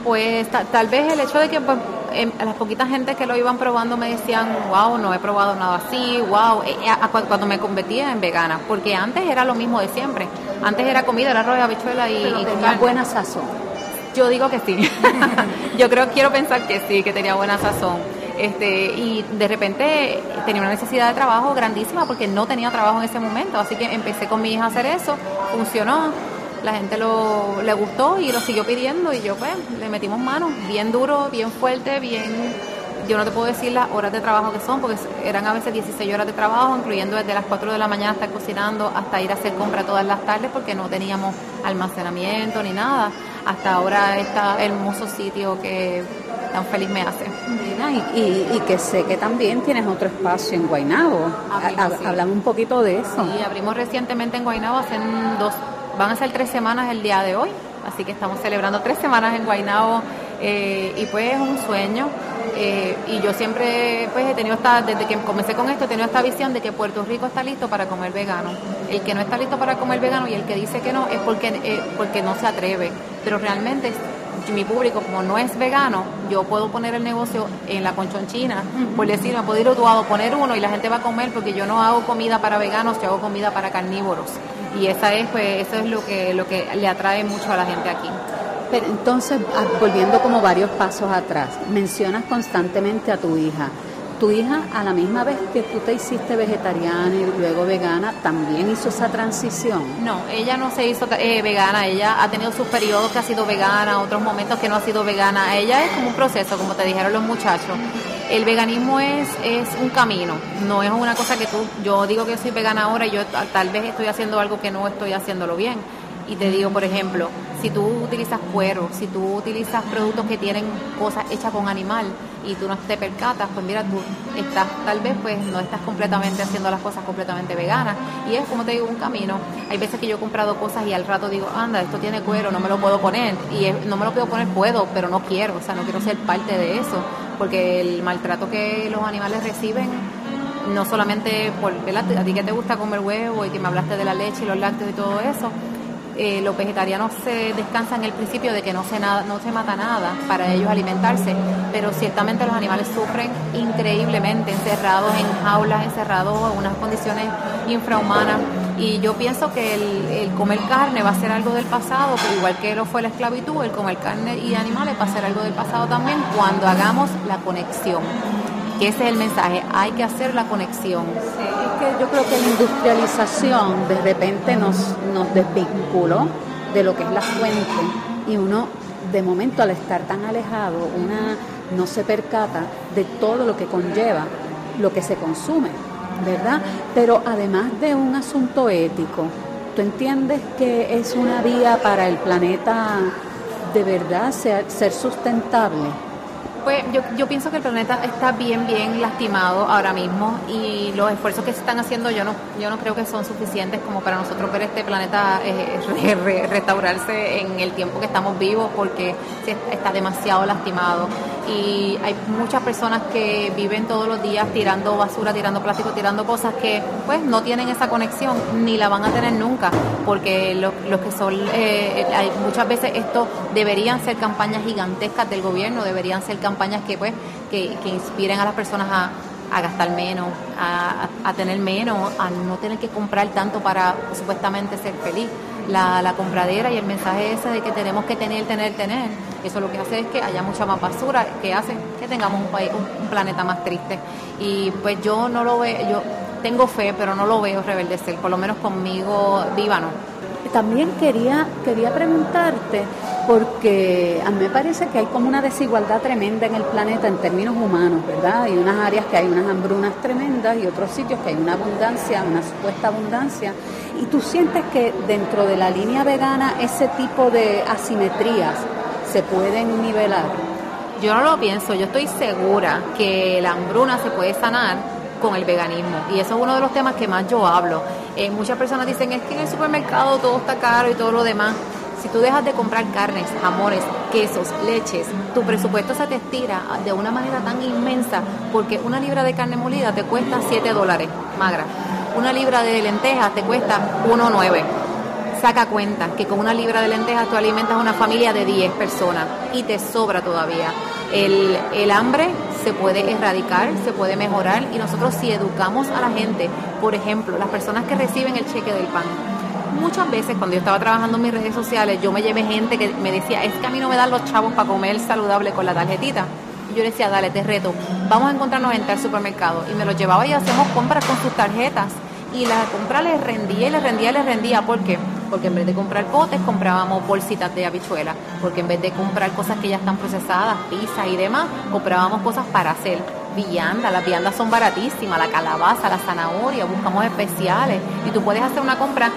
Pues 0.04 0.48
tal 0.50 0.86
vez 0.86 1.12
el 1.12 1.18
hecho 1.20 1.38
de 1.40 1.48
que 1.48 1.60
pues, 1.60 1.78
em, 2.12 2.30
las 2.38 2.54
poquitas 2.54 2.88
gente 2.88 3.16
que 3.16 3.26
lo 3.26 3.36
iban 3.36 3.58
probando 3.58 3.96
me 3.96 4.10
decían, 4.10 4.48
wow, 4.68 4.98
no 4.98 5.12
he 5.12 5.18
probado 5.18 5.56
nada 5.56 5.80
así, 5.84 6.22
wow, 6.28 6.62
eh, 6.62 6.76
eh, 6.84 7.24
cuando 7.26 7.46
me 7.46 7.58
convertía 7.58 8.12
en 8.12 8.20
vegana, 8.20 8.60
porque 8.68 8.94
antes 8.94 9.24
era 9.28 9.44
lo 9.44 9.54
mismo 9.54 9.80
de 9.80 9.88
siempre. 9.88 10.28
Antes 10.62 10.86
era 10.86 11.04
comida, 11.04 11.30
era 11.32 11.40
arroz, 11.40 11.58
habichuela 11.58 12.08
y, 12.08 12.22
Pero 12.22 12.40
y 12.40 12.44
tenía 12.44 12.72
buena 12.74 13.04
sazón. 13.04 13.44
Yo 14.14 14.28
digo 14.28 14.48
que 14.48 14.60
sí. 14.60 14.76
Yo 15.78 15.90
creo, 15.90 16.08
quiero 16.10 16.30
pensar 16.30 16.66
que 16.66 16.80
sí, 16.88 17.02
que 17.02 17.12
tenía 17.12 17.34
buena 17.34 17.58
sazón. 17.58 17.96
Este, 18.38 18.92
y 18.92 19.24
de 19.38 19.48
repente 19.48 20.22
tenía 20.44 20.60
una 20.60 20.70
necesidad 20.70 21.08
de 21.08 21.14
trabajo 21.14 21.54
grandísima 21.54 22.06
porque 22.06 22.28
no 22.28 22.46
tenía 22.46 22.70
trabajo 22.70 22.98
en 22.98 23.04
ese 23.04 23.18
momento, 23.18 23.58
así 23.58 23.76
que 23.76 23.92
empecé 23.92 24.26
con 24.26 24.42
mi 24.42 24.52
hija 24.52 24.64
a 24.64 24.66
hacer 24.66 24.84
eso, 24.84 25.16
funcionó, 25.54 26.12
la 26.62 26.74
gente 26.74 26.96
lo, 26.96 27.62
le 27.62 27.72
gustó 27.74 28.18
y 28.18 28.32
lo 28.32 28.40
siguió 28.40 28.64
pidiendo 28.64 29.12
y 29.12 29.22
yo 29.22 29.36
pues 29.36 29.50
le 29.78 29.88
metimos 29.88 30.18
manos, 30.18 30.50
bien 30.68 30.92
duro, 30.92 31.28
bien 31.30 31.50
fuerte, 31.50 32.00
bien 32.00 32.54
yo 33.08 33.16
no 33.16 33.24
te 33.24 33.30
puedo 33.30 33.46
decir 33.46 33.72
las 33.72 33.90
horas 33.92 34.12
de 34.12 34.20
trabajo 34.20 34.52
que 34.52 34.60
son, 34.60 34.80
porque 34.80 34.96
eran 35.24 35.46
a 35.46 35.52
veces 35.52 35.72
16 35.72 36.12
horas 36.12 36.26
de 36.26 36.32
trabajo, 36.32 36.76
incluyendo 36.76 37.16
desde 37.16 37.34
las 37.34 37.44
4 37.44 37.72
de 37.72 37.78
la 37.78 37.88
mañana 37.88 38.12
estar 38.12 38.30
cocinando 38.30 38.90
hasta 38.94 39.20
ir 39.20 39.30
a 39.30 39.34
hacer 39.34 39.54
compra 39.54 39.84
todas 39.84 40.04
las 40.04 40.24
tardes, 40.24 40.50
porque 40.52 40.74
no 40.74 40.88
teníamos 40.88 41.34
almacenamiento 41.64 42.62
ni 42.62 42.70
nada. 42.72 43.10
Hasta 43.44 43.74
ahora 43.74 44.18
está 44.18 44.62
hermoso 44.62 45.06
sitio 45.06 45.60
que 45.60 46.02
tan 46.52 46.64
feliz 46.66 46.88
me 46.88 47.02
hace. 47.02 47.26
y, 48.14 48.56
y, 48.56 48.60
que 48.66 48.78
sé 48.78 49.04
que 49.04 49.16
también 49.16 49.60
tienes 49.60 49.86
otro 49.86 50.08
espacio 50.08 50.54
en 50.54 50.66
Guaynabo. 50.66 51.30
Hablamos 52.04 52.34
un 52.34 52.42
poquito 52.42 52.82
de 52.82 53.00
eso. 53.00 53.24
Sí, 53.24 53.42
abrimos 53.44 53.76
recientemente 53.76 54.36
en 54.36 54.44
Guaynabo, 54.44 54.78
hace 54.78 54.96
dos, 55.38 55.54
van 55.98 56.10
a 56.10 56.16
ser 56.16 56.32
tres 56.32 56.50
semanas 56.50 56.90
el 56.90 57.02
día 57.02 57.22
de 57.22 57.36
hoy, 57.36 57.50
así 57.86 58.04
que 58.04 58.12
estamos 58.12 58.40
celebrando 58.40 58.80
tres 58.80 58.98
semanas 58.98 59.34
en 59.34 59.44
Guaynabo 59.44 60.02
eh, 60.40 60.94
y 60.96 61.06
pues 61.06 61.32
es 61.34 61.40
un 61.40 61.58
sueño. 61.58 62.08
Eh, 62.58 62.96
y 63.08 63.20
yo 63.20 63.34
siempre 63.34 64.08
pues 64.14 64.24
he 64.26 64.34
tenido 64.34 64.54
esta, 64.54 64.80
desde 64.80 65.04
que 65.06 65.16
comencé 65.18 65.54
con 65.54 65.68
esto, 65.68 65.84
he 65.84 65.88
tenido 65.88 66.06
esta 66.06 66.22
visión 66.22 66.54
de 66.54 66.62
que 66.62 66.72
Puerto 66.72 67.04
Rico 67.04 67.26
está 67.26 67.42
listo 67.42 67.68
para 67.68 67.86
comer 67.86 68.12
vegano. 68.12 68.50
El 68.88 69.02
que 69.02 69.14
no 69.14 69.20
está 69.20 69.36
listo 69.36 69.58
para 69.58 69.76
comer 69.76 70.00
vegano 70.00 70.26
y 70.28 70.34
el 70.34 70.44
que 70.44 70.54
dice 70.54 70.80
que 70.80 70.92
no 70.92 71.06
es 71.08 71.18
porque, 71.18 71.48
eh, 71.48 71.80
porque 71.96 72.22
no 72.22 72.34
se 72.36 72.46
atreve. 72.46 72.90
Pero 73.24 73.38
realmente 73.38 73.92
mi 74.54 74.64
público, 74.64 75.00
como 75.00 75.22
no 75.22 75.38
es 75.38 75.58
vegano, 75.58 76.04
yo 76.30 76.44
puedo 76.44 76.68
poner 76.68 76.94
el 76.94 77.02
negocio 77.02 77.46
en 77.68 77.82
la 77.82 77.92
conchonchina, 77.92 78.62
por 78.94 79.06
decir, 79.06 79.34
me 79.34 79.42
puedo 79.42 79.60
ir 79.60 79.68
a 79.68 80.02
poner 80.02 80.36
uno 80.36 80.54
y 80.54 80.60
la 80.60 80.68
gente 80.68 80.88
va 80.88 80.96
a 80.96 81.02
comer 81.02 81.32
porque 81.32 81.52
yo 81.52 81.66
no 81.66 81.82
hago 81.82 82.02
comida 82.02 82.40
para 82.40 82.56
veganos, 82.56 83.00
yo 83.02 83.08
hago 83.08 83.20
comida 83.20 83.50
para 83.50 83.70
carnívoros. 83.70 84.30
Y 84.80 84.86
esa 84.86 85.14
es, 85.14 85.28
pues, 85.28 85.66
eso 85.66 85.76
es 85.76 85.86
lo 85.86 86.04
que, 86.04 86.34
lo 86.34 86.46
que 86.46 86.68
le 86.74 86.88
atrae 86.88 87.24
mucho 87.24 87.50
a 87.52 87.56
la 87.56 87.64
gente 87.64 87.88
aquí. 87.88 88.08
Pero 88.70 88.86
entonces, 88.86 89.40
ah, 89.56 89.64
volviendo 89.80 90.20
como 90.20 90.40
varios 90.40 90.70
pasos 90.70 91.10
atrás, 91.10 91.50
mencionas 91.70 92.24
constantemente 92.24 93.12
a 93.12 93.16
tu 93.16 93.36
hija. 93.36 93.70
¿Tu 94.18 94.30
hija 94.30 94.62
a 94.74 94.82
la 94.82 94.94
misma 94.94 95.24
vez 95.24 95.36
que 95.52 95.62
tú 95.62 95.78
te 95.80 95.92
hiciste 95.92 96.36
vegetariana 96.36 97.14
y 97.14 97.38
luego 97.38 97.66
vegana, 97.66 98.14
también 98.22 98.70
hizo 98.70 98.88
esa 98.88 99.08
transición? 99.08 99.82
No, 100.02 100.22
ella 100.30 100.56
no 100.56 100.70
se 100.70 100.86
hizo 100.86 101.06
eh, 101.18 101.42
vegana, 101.42 101.86
ella 101.86 102.22
ha 102.22 102.30
tenido 102.30 102.50
sus 102.50 102.66
periodos 102.68 103.12
que 103.12 103.18
ha 103.18 103.22
sido 103.22 103.44
vegana, 103.44 104.00
otros 104.00 104.22
momentos 104.22 104.58
que 104.58 104.70
no 104.70 104.76
ha 104.76 104.80
sido 104.80 105.04
vegana. 105.04 105.54
Ella 105.56 105.84
es 105.84 105.90
como 105.90 106.08
un 106.08 106.14
proceso, 106.14 106.56
como 106.56 106.74
te 106.74 106.84
dijeron 106.84 107.12
los 107.12 107.22
muchachos. 107.22 107.76
El 108.30 108.44
veganismo 108.44 108.98
es, 108.98 109.28
es 109.44 109.68
un 109.80 109.88
camino, 109.90 110.34
no 110.66 110.82
es 110.82 110.90
una 110.90 111.14
cosa 111.14 111.38
que 111.38 111.46
tú, 111.46 111.58
yo 111.84 112.06
digo 112.08 112.26
que 112.26 112.36
soy 112.36 112.50
vegana 112.50 112.82
ahora 112.82 113.06
y 113.06 113.12
yo 113.12 113.24
tal 113.52 113.68
vez 113.70 113.84
estoy 113.84 114.06
haciendo 114.06 114.40
algo 114.40 114.60
que 114.60 114.72
no 114.72 114.88
estoy 114.88 115.12
haciéndolo 115.12 115.56
bien. 115.56 115.78
Y 116.28 116.36
te 116.36 116.50
digo, 116.50 116.70
por 116.70 116.84
ejemplo, 116.84 117.28
si 117.62 117.70
tú 117.70 117.82
utilizas 117.82 118.40
cuero, 118.52 118.88
si 118.92 119.06
tú 119.06 119.36
utilizas 119.36 119.82
productos 119.84 120.26
que 120.26 120.36
tienen 120.36 120.64
cosas 120.98 121.24
hechas 121.30 121.52
con 121.52 121.68
animal 121.68 122.06
y 122.46 122.54
tú 122.54 122.68
no 122.68 122.76
te 122.76 122.96
percatas, 122.96 123.48
pues 123.54 123.64
mira, 123.64 123.82
tú 123.84 124.00
estás, 124.36 124.66
tal 124.84 125.00
vez 125.00 125.14
pues 125.22 125.38
no 125.38 125.58
estás 125.58 125.80
completamente 125.80 126.42
haciendo 126.42 126.70
las 126.70 126.80
cosas 126.80 127.04
completamente 127.04 127.54
veganas. 127.54 127.96
Y 128.30 128.34
es 128.34 128.44
como 128.48 128.64
te 128.64 128.72
digo, 128.72 128.86
un 128.86 128.96
camino. 128.96 129.38
Hay 129.70 129.78
veces 129.78 129.98
que 129.98 130.06
yo 130.06 130.16
he 130.16 130.20
comprado 130.20 130.56
cosas 130.56 130.86
y 130.86 130.92
al 130.92 131.06
rato 131.06 131.28
digo, 131.28 131.48
anda, 131.54 131.80
esto 131.80 131.98
tiene 131.98 132.20
cuero, 132.20 132.50
no 132.50 132.60
me 132.60 132.68
lo 132.68 132.78
puedo 132.78 133.00
poner. 133.00 133.34
Y 133.52 133.70
no 133.86 133.96
me 133.96 134.04
lo 134.04 134.12
puedo 134.12 134.26
poner, 134.26 134.48
puedo, 134.48 134.86
pero 134.92 135.08
no 135.08 135.20
quiero, 135.20 135.56
o 135.56 135.60
sea, 135.60 135.74
no 135.74 135.82
quiero 135.82 136.00
ser 136.00 136.16
parte 136.18 136.56
de 136.56 136.78
eso. 136.78 137.02
Porque 137.38 137.80
el 137.80 138.02
maltrato 138.02 138.50
que 138.50 138.88
los 138.90 139.02
animales 139.02 139.42
reciben 139.42 139.88
no 140.74 140.84
solamente 140.84 141.52
por, 141.60 141.72
A 141.72 142.24
ti 142.24 142.34
que 142.34 142.42
te 142.42 142.52
gusta 142.52 142.76
comer 142.76 143.00
huevo 143.00 143.44
y 143.44 143.50
que 143.50 143.58
me 143.58 143.68
hablaste 143.68 143.96
de 143.96 144.04
la 144.04 144.14
leche 144.14 144.42
y 144.42 144.46
los 144.46 144.58
lácteos 144.58 144.90
y 144.90 144.92
todo 144.94 145.20
eso, 145.20 145.50
eh, 146.18 146.40
los 146.42 146.56
vegetarianos 146.56 147.12
se 147.24 147.52
descansan 147.52 148.02
el 148.04 148.12
principio 148.12 148.52
de 148.52 148.62
que 148.62 148.72
no 148.72 148.84
se, 148.84 148.98
nada, 148.98 149.22
no 149.22 149.38
se 149.38 149.52
mata 149.52 149.76
nada 149.76 150.12
para 150.26 150.52
ellos 150.52 150.68
alimentarse, 150.68 151.34
pero 151.72 151.92
ciertamente 151.92 152.46
los 152.46 152.54
animales 152.54 152.86
sufren 152.94 153.30
increíblemente, 153.54 154.52
encerrados 154.52 155.12
en 155.18 155.26
jaulas, 155.44 155.84
encerrados 155.84 156.52
en 156.52 156.58
unas 156.58 156.74
condiciones 156.76 157.26
infrahumanas. 157.68 158.40
Y 158.78 159.00
yo 159.00 159.14
pienso 159.14 159.52
que 159.52 159.74
el, 159.74 160.30
comer 160.36 160.58
carne 160.68 161.02
va 161.02 161.10
a 161.10 161.20
ser 161.20 161.32
algo 161.32 161.52
del 161.52 161.64
pasado, 161.64 162.14
pero 162.20 162.36
igual 162.36 162.56
que 162.58 162.74
lo 162.74 162.84
fue 162.84 163.00
la 163.02 163.08
esclavitud, 163.08 163.64
el 163.64 163.70
comer 163.70 163.96
carne 163.98 164.38
y 164.38 164.54
animales 164.54 164.96
va 165.00 165.04
a 165.04 165.12
ser 165.12 165.24
algo 165.24 165.42
del 165.42 165.54
pasado 165.54 165.86
también 165.86 166.18
cuando 166.36 166.66
hagamos 166.66 167.08
la 167.26 167.36
conexión 167.38 168.02
que 168.78 168.88
ese 168.88 169.04
es 169.04 169.10
el 169.10 169.16
mensaje, 169.16 169.62
hay 169.72 169.92
que 169.92 170.04
hacer 170.04 170.34
la 170.34 170.44
conexión. 170.44 171.04
es 171.06 171.80
que 171.80 172.00
yo 172.00 172.08
creo 172.08 172.24
que 172.24 172.38
la 172.38 172.46
industrialización 172.46 173.88
de 173.88 174.00
repente 174.02 174.56
nos, 174.56 174.76
nos 175.12 175.32
desvinculó 175.34 176.28
de 176.74 176.82
lo 176.82 176.94
que 176.94 177.02
es 177.02 177.10
la 177.10 177.20
fuente 177.20 177.60
y 178.28 178.36
uno 178.36 178.68
de 179.12 179.22
momento 179.22 179.62
al 179.62 179.70
estar 179.70 180.02
tan 180.02 180.24
alejado, 180.24 180.78
una 180.96 181.36
no 181.76 181.86
se 181.86 182.04
percata 182.04 182.64
de 182.94 183.04
todo 183.04 183.44
lo 183.44 183.56
que 183.56 183.66
conlleva 183.66 184.24
lo 184.80 184.92
que 184.92 185.02
se 185.02 185.14
consume, 185.14 185.70
¿verdad? 186.24 186.60
Pero 186.94 187.22
además 187.24 187.80
de 187.80 187.94
un 187.94 188.14
asunto 188.14 188.68
ético, 188.68 189.24
¿tú 189.74 189.82
entiendes 189.82 190.40
que 190.58 190.98
es 190.98 191.14
una 191.14 191.40
vía 191.40 191.78
para 191.82 192.08
el 192.08 192.16
planeta 192.16 192.98
de 193.72 193.82
verdad 193.82 194.32
ser 194.32 194.92
sustentable? 194.92 196.05
Pues 196.66 196.82
yo, 196.92 197.00
yo 197.16 197.28
pienso 197.28 197.48
que 197.52 197.58
el 197.58 197.62
planeta 197.62 198.00
está 198.02 198.32
bien, 198.32 198.66
bien 198.66 199.00
lastimado 199.00 199.66
ahora 199.66 199.92
mismo 199.92 200.36
y 200.48 200.92
los 200.96 201.12
esfuerzos 201.12 201.44
que 201.44 201.52
se 201.52 201.60
están 201.60 201.78
haciendo 201.78 202.10
yo 202.10 202.24
no, 202.24 202.34
yo 202.60 202.68
no 202.70 202.78
creo 202.78 202.92
que 202.92 203.06
son 203.06 203.24
suficientes 203.24 203.80
como 203.82 204.00
para 204.00 204.16
nosotros 204.16 204.50
ver 204.50 204.62
este 204.62 204.82
planeta 204.82 205.40
eh, 205.44 205.78
restaurarse 206.50 207.38
en 207.40 207.60
el 207.60 207.70
tiempo 207.70 208.00
que 208.00 208.06
estamos 208.06 208.36
vivos 208.40 208.68
porque 208.74 209.14
está 209.70 209.92
demasiado 209.92 210.44
lastimado 210.44 211.06
y 211.48 211.98
hay 212.02 212.14
muchas 212.38 212.62
personas 212.62 213.02
que 213.12 213.52
viven 213.56 213.86
todos 213.86 214.08
los 214.08 214.22
días 214.22 214.46
tirando 214.52 214.96
basura, 214.96 215.32
tirando 215.32 215.62
plástico, 215.62 215.90
tirando 215.90 216.24
cosas 216.24 216.54
que 216.54 216.82
pues 217.06 217.20
no 217.22 217.42
tienen 217.42 217.68
esa 217.68 217.88
conexión 217.88 218.36
ni 218.64 218.76
la 218.76 218.88
van 218.88 219.04
a 219.04 219.10
tener 219.10 219.32
nunca 219.32 219.70
porque 220.04 220.54
lo, 220.54 220.72
que 221.00 221.12
son, 221.12 221.34
eh, 221.52 222.06
hay, 222.14 222.30
muchas 222.44 222.68
veces 222.68 222.92
esto 222.94 223.26
deberían 223.54 224.00
ser 224.04 224.16
campañas 224.16 224.64
gigantescas 224.64 225.28
del 225.28 225.42
gobierno, 225.42 225.84
deberían 225.84 226.22
ser 226.22 226.38
campañas 226.38 226.82
que 226.86 226.96
pues 226.96 227.12
que, 227.50 227.76
que 227.82 227.88
inspiren 227.88 228.40
a 228.40 228.44
las 228.44 228.54
personas 228.54 228.88
a, 228.90 229.10
a 229.52 229.60
gastar 229.60 229.90
menos, 229.90 230.28
a, 230.58 231.08
a, 231.24 231.32
tener 231.34 231.58
menos, 231.58 232.12
a 232.18 232.30
no 232.30 232.56
tener 232.56 232.78
que 232.78 232.88
comprar 232.88 233.28
tanto 233.28 233.60
para 233.60 233.94
supuestamente 234.16 234.76
ser 234.78 234.94
feliz. 234.94 235.28
La, 235.68 236.14
compradera 236.16 236.70
y 236.70 236.78
el 236.78 236.86
mensaje 236.86 237.32
ese 237.32 237.48
de 237.48 237.60
que 237.60 237.72
tenemos 237.72 238.04
que 238.04 238.16
tener, 238.16 238.44
tener, 238.44 238.74
tener, 238.74 239.08
eso 239.44 239.60
lo 239.60 239.70
que 239.70 239.78
hace 239.78 240.00
es 240.00 240.06
que 240.06 240.22
haya 240.22 240.42
mucha 240.42 240.64
más 240.64 240.80
basura, 240.80 241.26
que 241.42 241.52
hace 241.52 241.74
que 241.98 242.06
tengamos 242.08 242.40
un, 242.40 242.46
país, 242.48 242.70
un, 242.72 243.08
planeta 243.08 243.44
más 243.44 243.64
triste. 243.64 243.98
Y 244.40 244.70
pues 244.82 245.00
yo 245.02 245.28
no 245.28 245.44
lo 245.44 245.58
veo, 245.58 245.90
yo 245.90 246.02
tengo 246.42 246.66
fe, 246.66 246.94
pero 246.96 247.14
no 247.14 247.26
lo 247.26 247.40
veo 247.40 247.62
reverdecer, 247.62 248.16
por 248.16 248.30
lo 248.30 248.38
menos 248.38 248.56
conmigo 248.58 249.44
viva 249.56 249.80
no. 249.80 249.88
También 250.52 250.90
quería, 251.00 251.46
quería 251.64 251.92
preguntarte, 251.92 252.84
porque 253.26 254.22
a 254.24 254.30
mí 254.30 254.38
me 254.40 254.48
parece 254.48 254.86
que 254.88 254.98
hay 254.98 255.06
como 255.06 255.28
una 255.28 255.42
desigualdad 255.42 256.00
tremenda 256.00 256.46
en 256.46 256.54
el 256.54 256.62
planeta 256.62 257.08
en 257.08 257.16
términos 257.18 257.56
humanos, 257.56 258.06
¿verdad? 258.06 258.44
Hay 258.44 258.56
unas 258.56 258.86
áreas 258.86 259.04
que 259.06 259.16
hay 259.16 259.26
unas 259.26 259.46
hambrunas 259.48 259.94
tremendas 260.00 260.56
y 260.56 260.66
otros 260.66 260.90
sitios 260.92 261.18
que 261.20 261.30
hay 261.30 261.34
una 261.34 261.54
abundancia, 261.54 262.22
una 262.22 262.42
supuesta 262.42 262.88
abundancia. 262.88 263.52
¿Y 264.00 264.06
tú 264.06 264.20
sientes 264.20 264.62
que 264.72 264.92
dentro 265.06 265.46
de 265.46 265.56
la 265.56 265.70
línea 265.70 266.04
vegana 266.04 266.54
ese 266.60 266.88
tipo 266.88 267.30
de 267.30 267.62
asimetrías 267.62 268.54
se 269.10 269.22
pueden 269.22 269.82
nivelar? 269.82 270.24
Yo 271.00 271.14
no 271.14 271.22
lo 271.22 271.38
pienso, 271.38 271.74
yo 271.74 271.86
estoy 271.86 272.06
segura 272.06 272.82
que 272.96 273.40
la 273.42 273.52
hambruna 273.52 273.98
se 273.98 274.10
puede 274.10 274.34
sanar 274.34 274.76
con 275.20 275.34
el 275.34 275.44
veganismo. 275.44 275.96
Y 276.14 276.20
eso 276.20 276.34
es 276.36 276.40
uno 276.40 276.54
de 276.54 276.60
los 276.60 276.72
temas 276.72 276.94
que 276.94 277.08
más 277.08 277.28
yo 277.28 277.46
hablo. 277.46 277.82
Eh, 278.16 278.30
muchas 278.30 278.58
personas 278.58 278.86
dicen, 278.86 279.12
es 279.12 279.22
que 279.22 279.34
en 279.34 279.40
el 279.40 279.48
supermercado 279.48 280.18
todo 280.18 280.38
está 280.38 280.56
caro 280.56 280.90
y 280.90 280.94
todo 280.94 281.12
lo 281.12 281.24
demás. 281.24 281.54
Si 282.02 282.08
tú 282.08 282.18
dejas 282.18 282.44
de 282.44 282.52
comprar 282.52 282.84
carnes, 282.92 283.26
jamones, 283.42 283.82
quesos, 284.12 284.52
leches, 284.64 285.06
tu 285.34 285.42
presupuesto 285.42 285.94
se 285.94 286.06
te 286.06 286.16
estira 286.16 286.62
de 286.84 286.92
una 286.92 287.10
manera 287.10 287.38
tan 287.40 287.62
inmensa 287.62 288.22
porque 288.52 288.78
una 288.78 289.00
libra 289.00 289.24
de 289.24 289.34
carne 289.34 289.56
molida 289.56 289.92
te 289.92 290.02
cuesta 290.04 290.38
7 290.46 290.72
dólares, 290.72 291.08
magra. 291.38 291.64
Una 292.16 292.32
libra 292.32 292.62
de 292.62 292.82
lentejas 292.82 293.34
te 293.34 293.42
cuesta 293.42 294.04
1,9 294.08 294.86
saca 295.40 295.66
cuenta 295.66 296.08
que 296.16 296.26
con 296.26 296.38
una 296.38 296.54
libra 296.54 296.80
de 296.80 296.88
lentejas 296.88 297.28
tú 297.28 297.36
alimentas 297.36 297.74
a 297.74 297.78
una 297.78 297.92
familia 297.92 298.32
de 298.32 298.44
10 298.44 298.72
personas 298.72 299.26
y 299.52 299.62
te 299.62 299.78
sobra 299.78 300.22
todavía. 300.22 300.72
El, 301.12 301.56
el, 301.74 301.90
hambre 301.90 302.30
se 302.64 302.72
puede 302.72 303.08
erradicar, 303.10 303.68
se 303.84 303.92
puede 303.92 304.16
mejorar 304.16 304.64
y 304.72 304.78
nosotros 304.78 305.14
si 305.14 305.30
educamos 305.30 305.88
a 305.88 306.00
la 306.00 306.10
gente, 306.10 306.48
por 306.80 306.94
ejemplo, 306.94 307.38
las 307.38 307.48
personas 307.48 307.84
que 307.84 307.94
reciben 307.94 308.36
el 308.36 308.46
cheque 308.46 308.72
del 308.72 308.86
pan, 308.86 309.04
muchas 309.80 310.10
veces 310.10 310.36
cuando 310.36 310.54
yo 310.54 310.60
estaba 310.60 310.78
trabajando 310.78 311.16
en 311.16 311.22
mis 311.22 311.32
redes 311.32 311.54
sociales, 311.54 312.00
yo 312.02 312.10
me 312.10 312.22
llevé 312.22 312.42
gente 312.42 312.78
que 312.78 312.88
me 312.88 313.12
decía, 313.12 313.44
es 313.44 313.52
que 313.54 313.66
a 313.66 313.70
mí 313.70 313.78
no 313.78 313.88
me 313.88 313.96
dan 313.96 314.10
los 314.10 314.24
chavos 314.24 314.52
para 314.52 314.68
comer 314.68 314.98
saludable 314.98 315.52
con 315.52 315.66
la 315.66 315.74
tarjetita. 315.74 316.24
Y 316.72 316.76
yo 316.76 316.82
decía, 316.82 317.08
dale, 317.08 317.30
te 317.30 317.42
reto, 317.42 317.72
vamos 318.08 318.28
a 318.28 318.34
encontrarnos 318.34 318.74
en 318.74 318.88
el 318.88 318.98
supermercado. 318.98 319.64
Y 319.70 319.74
me 319.74 319.84
los 319.84 319.96
llevaba 319.96 320.26
y 320.26 320.32
hacemos 320.32 320.66
compras 320.68 321.04
con 321.04 321.16
sus 321.18 321.32
tarjetas. 321.32 321.92
Y 322.36 322.44
la 322.44 322.64
compra 322.66 323.00
les 323.00 323.18
rendía 323.18 323.68
y 323.68 323.70
les 323.70 323.82
rendía 323.82 324.10
y 324.10 324.12
les 324.12 324.24
rendía. 324.24 324.62
¿Por 324.62 324.80
qué? 324.80 324.98
Porque 325.30 325.46
en 325.46 325.54
vez 325.54 325.64
de 325.64 325.72
comprar 325.72 326.04
potes, 326.06 326.38
comprábamos 326.42 327.06
bolsitas 327.06 327.54
de 327.54 327.64
habichuela. 327.64 328.14
Porque 328.42 328.60
en 328.60 328.68
vez 328.68 328.82
de 328.82 328.90
comprar 328.90 329.30
cosas 329.30 329.58
que 329.58 329.68
ya 329.68 329.76
están 329.76 329.96
procesadas, 329.96 330.56
pizza 330.68 331.06
y 331.06 331.16
demás, 331.16 331.46
comprábamos 331.72 332.20
cosas 332.20 332.44
para 332.52 332.72
hacer 332.72 332.98
viandas, 333.34 333.90
las 333.90 334.04
viandas 334.04 334.34
son 334.34 334.50
baratísimas, 334.50 335.18
la 335.18 335.28
calabaza, 335.28 335.88
la 335.88 335.98
zanahoria, 335.98 336.64
buscamos 336.64 337.04
especiales 337.04 337.80
y 338.06 338.10
tú 338.10 338.22
puedes 338.22 338.42
hacer 338.42 338.60
una 338.60 338.78
compra 338.78 339.10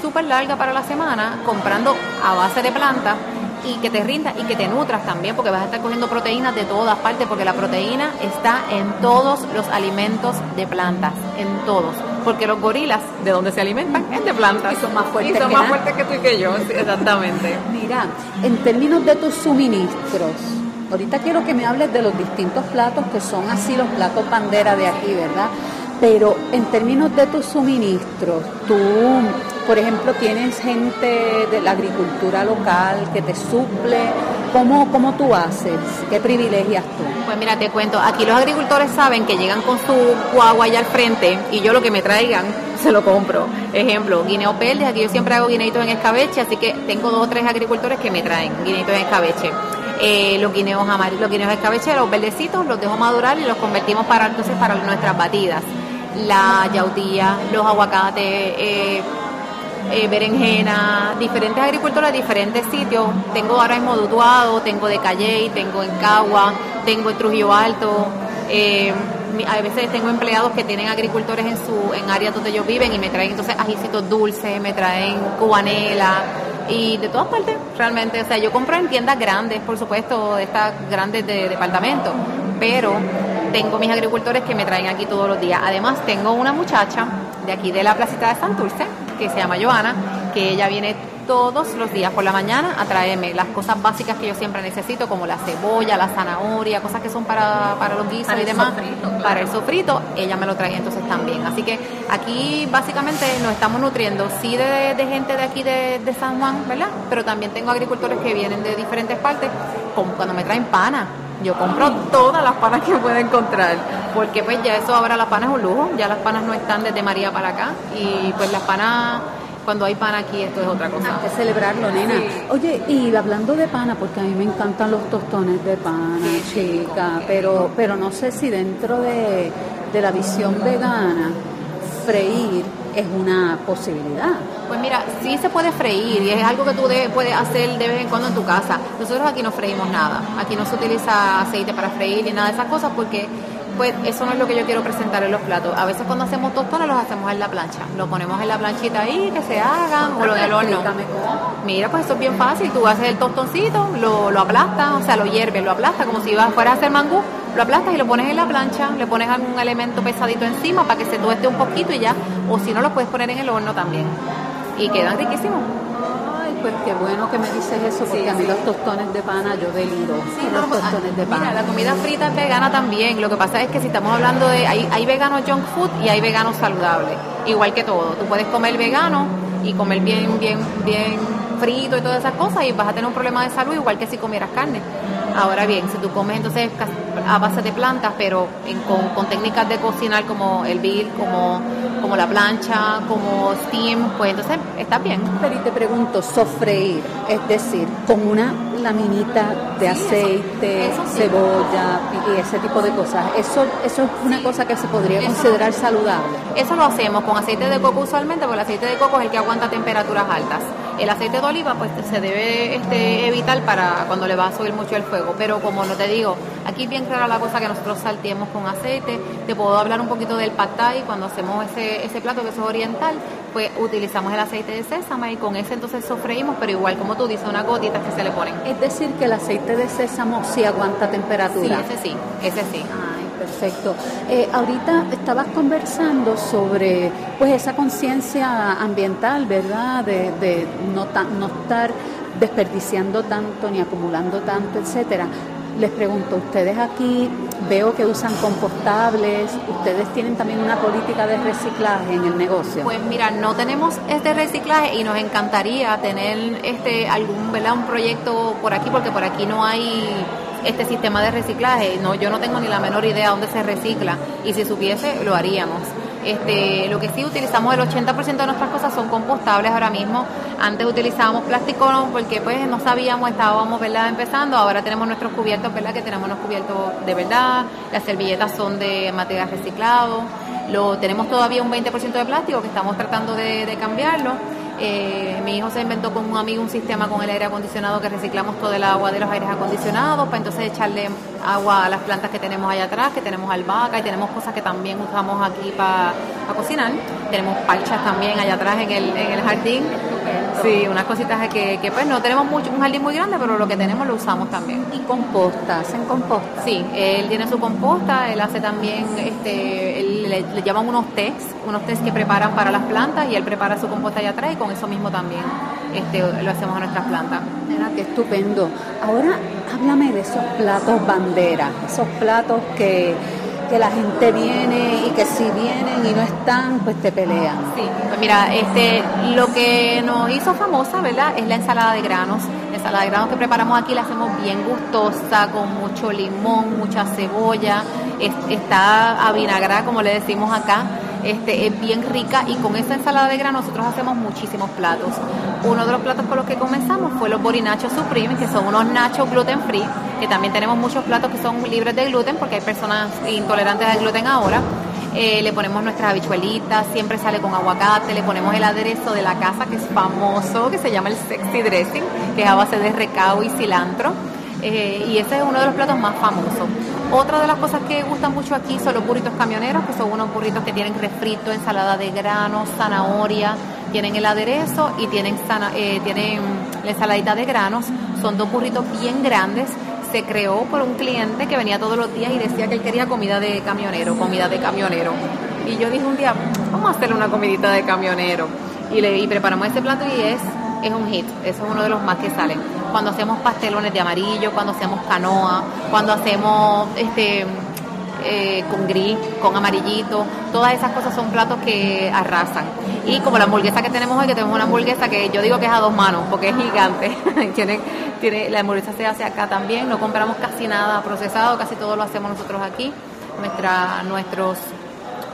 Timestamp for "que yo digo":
405.08-405.58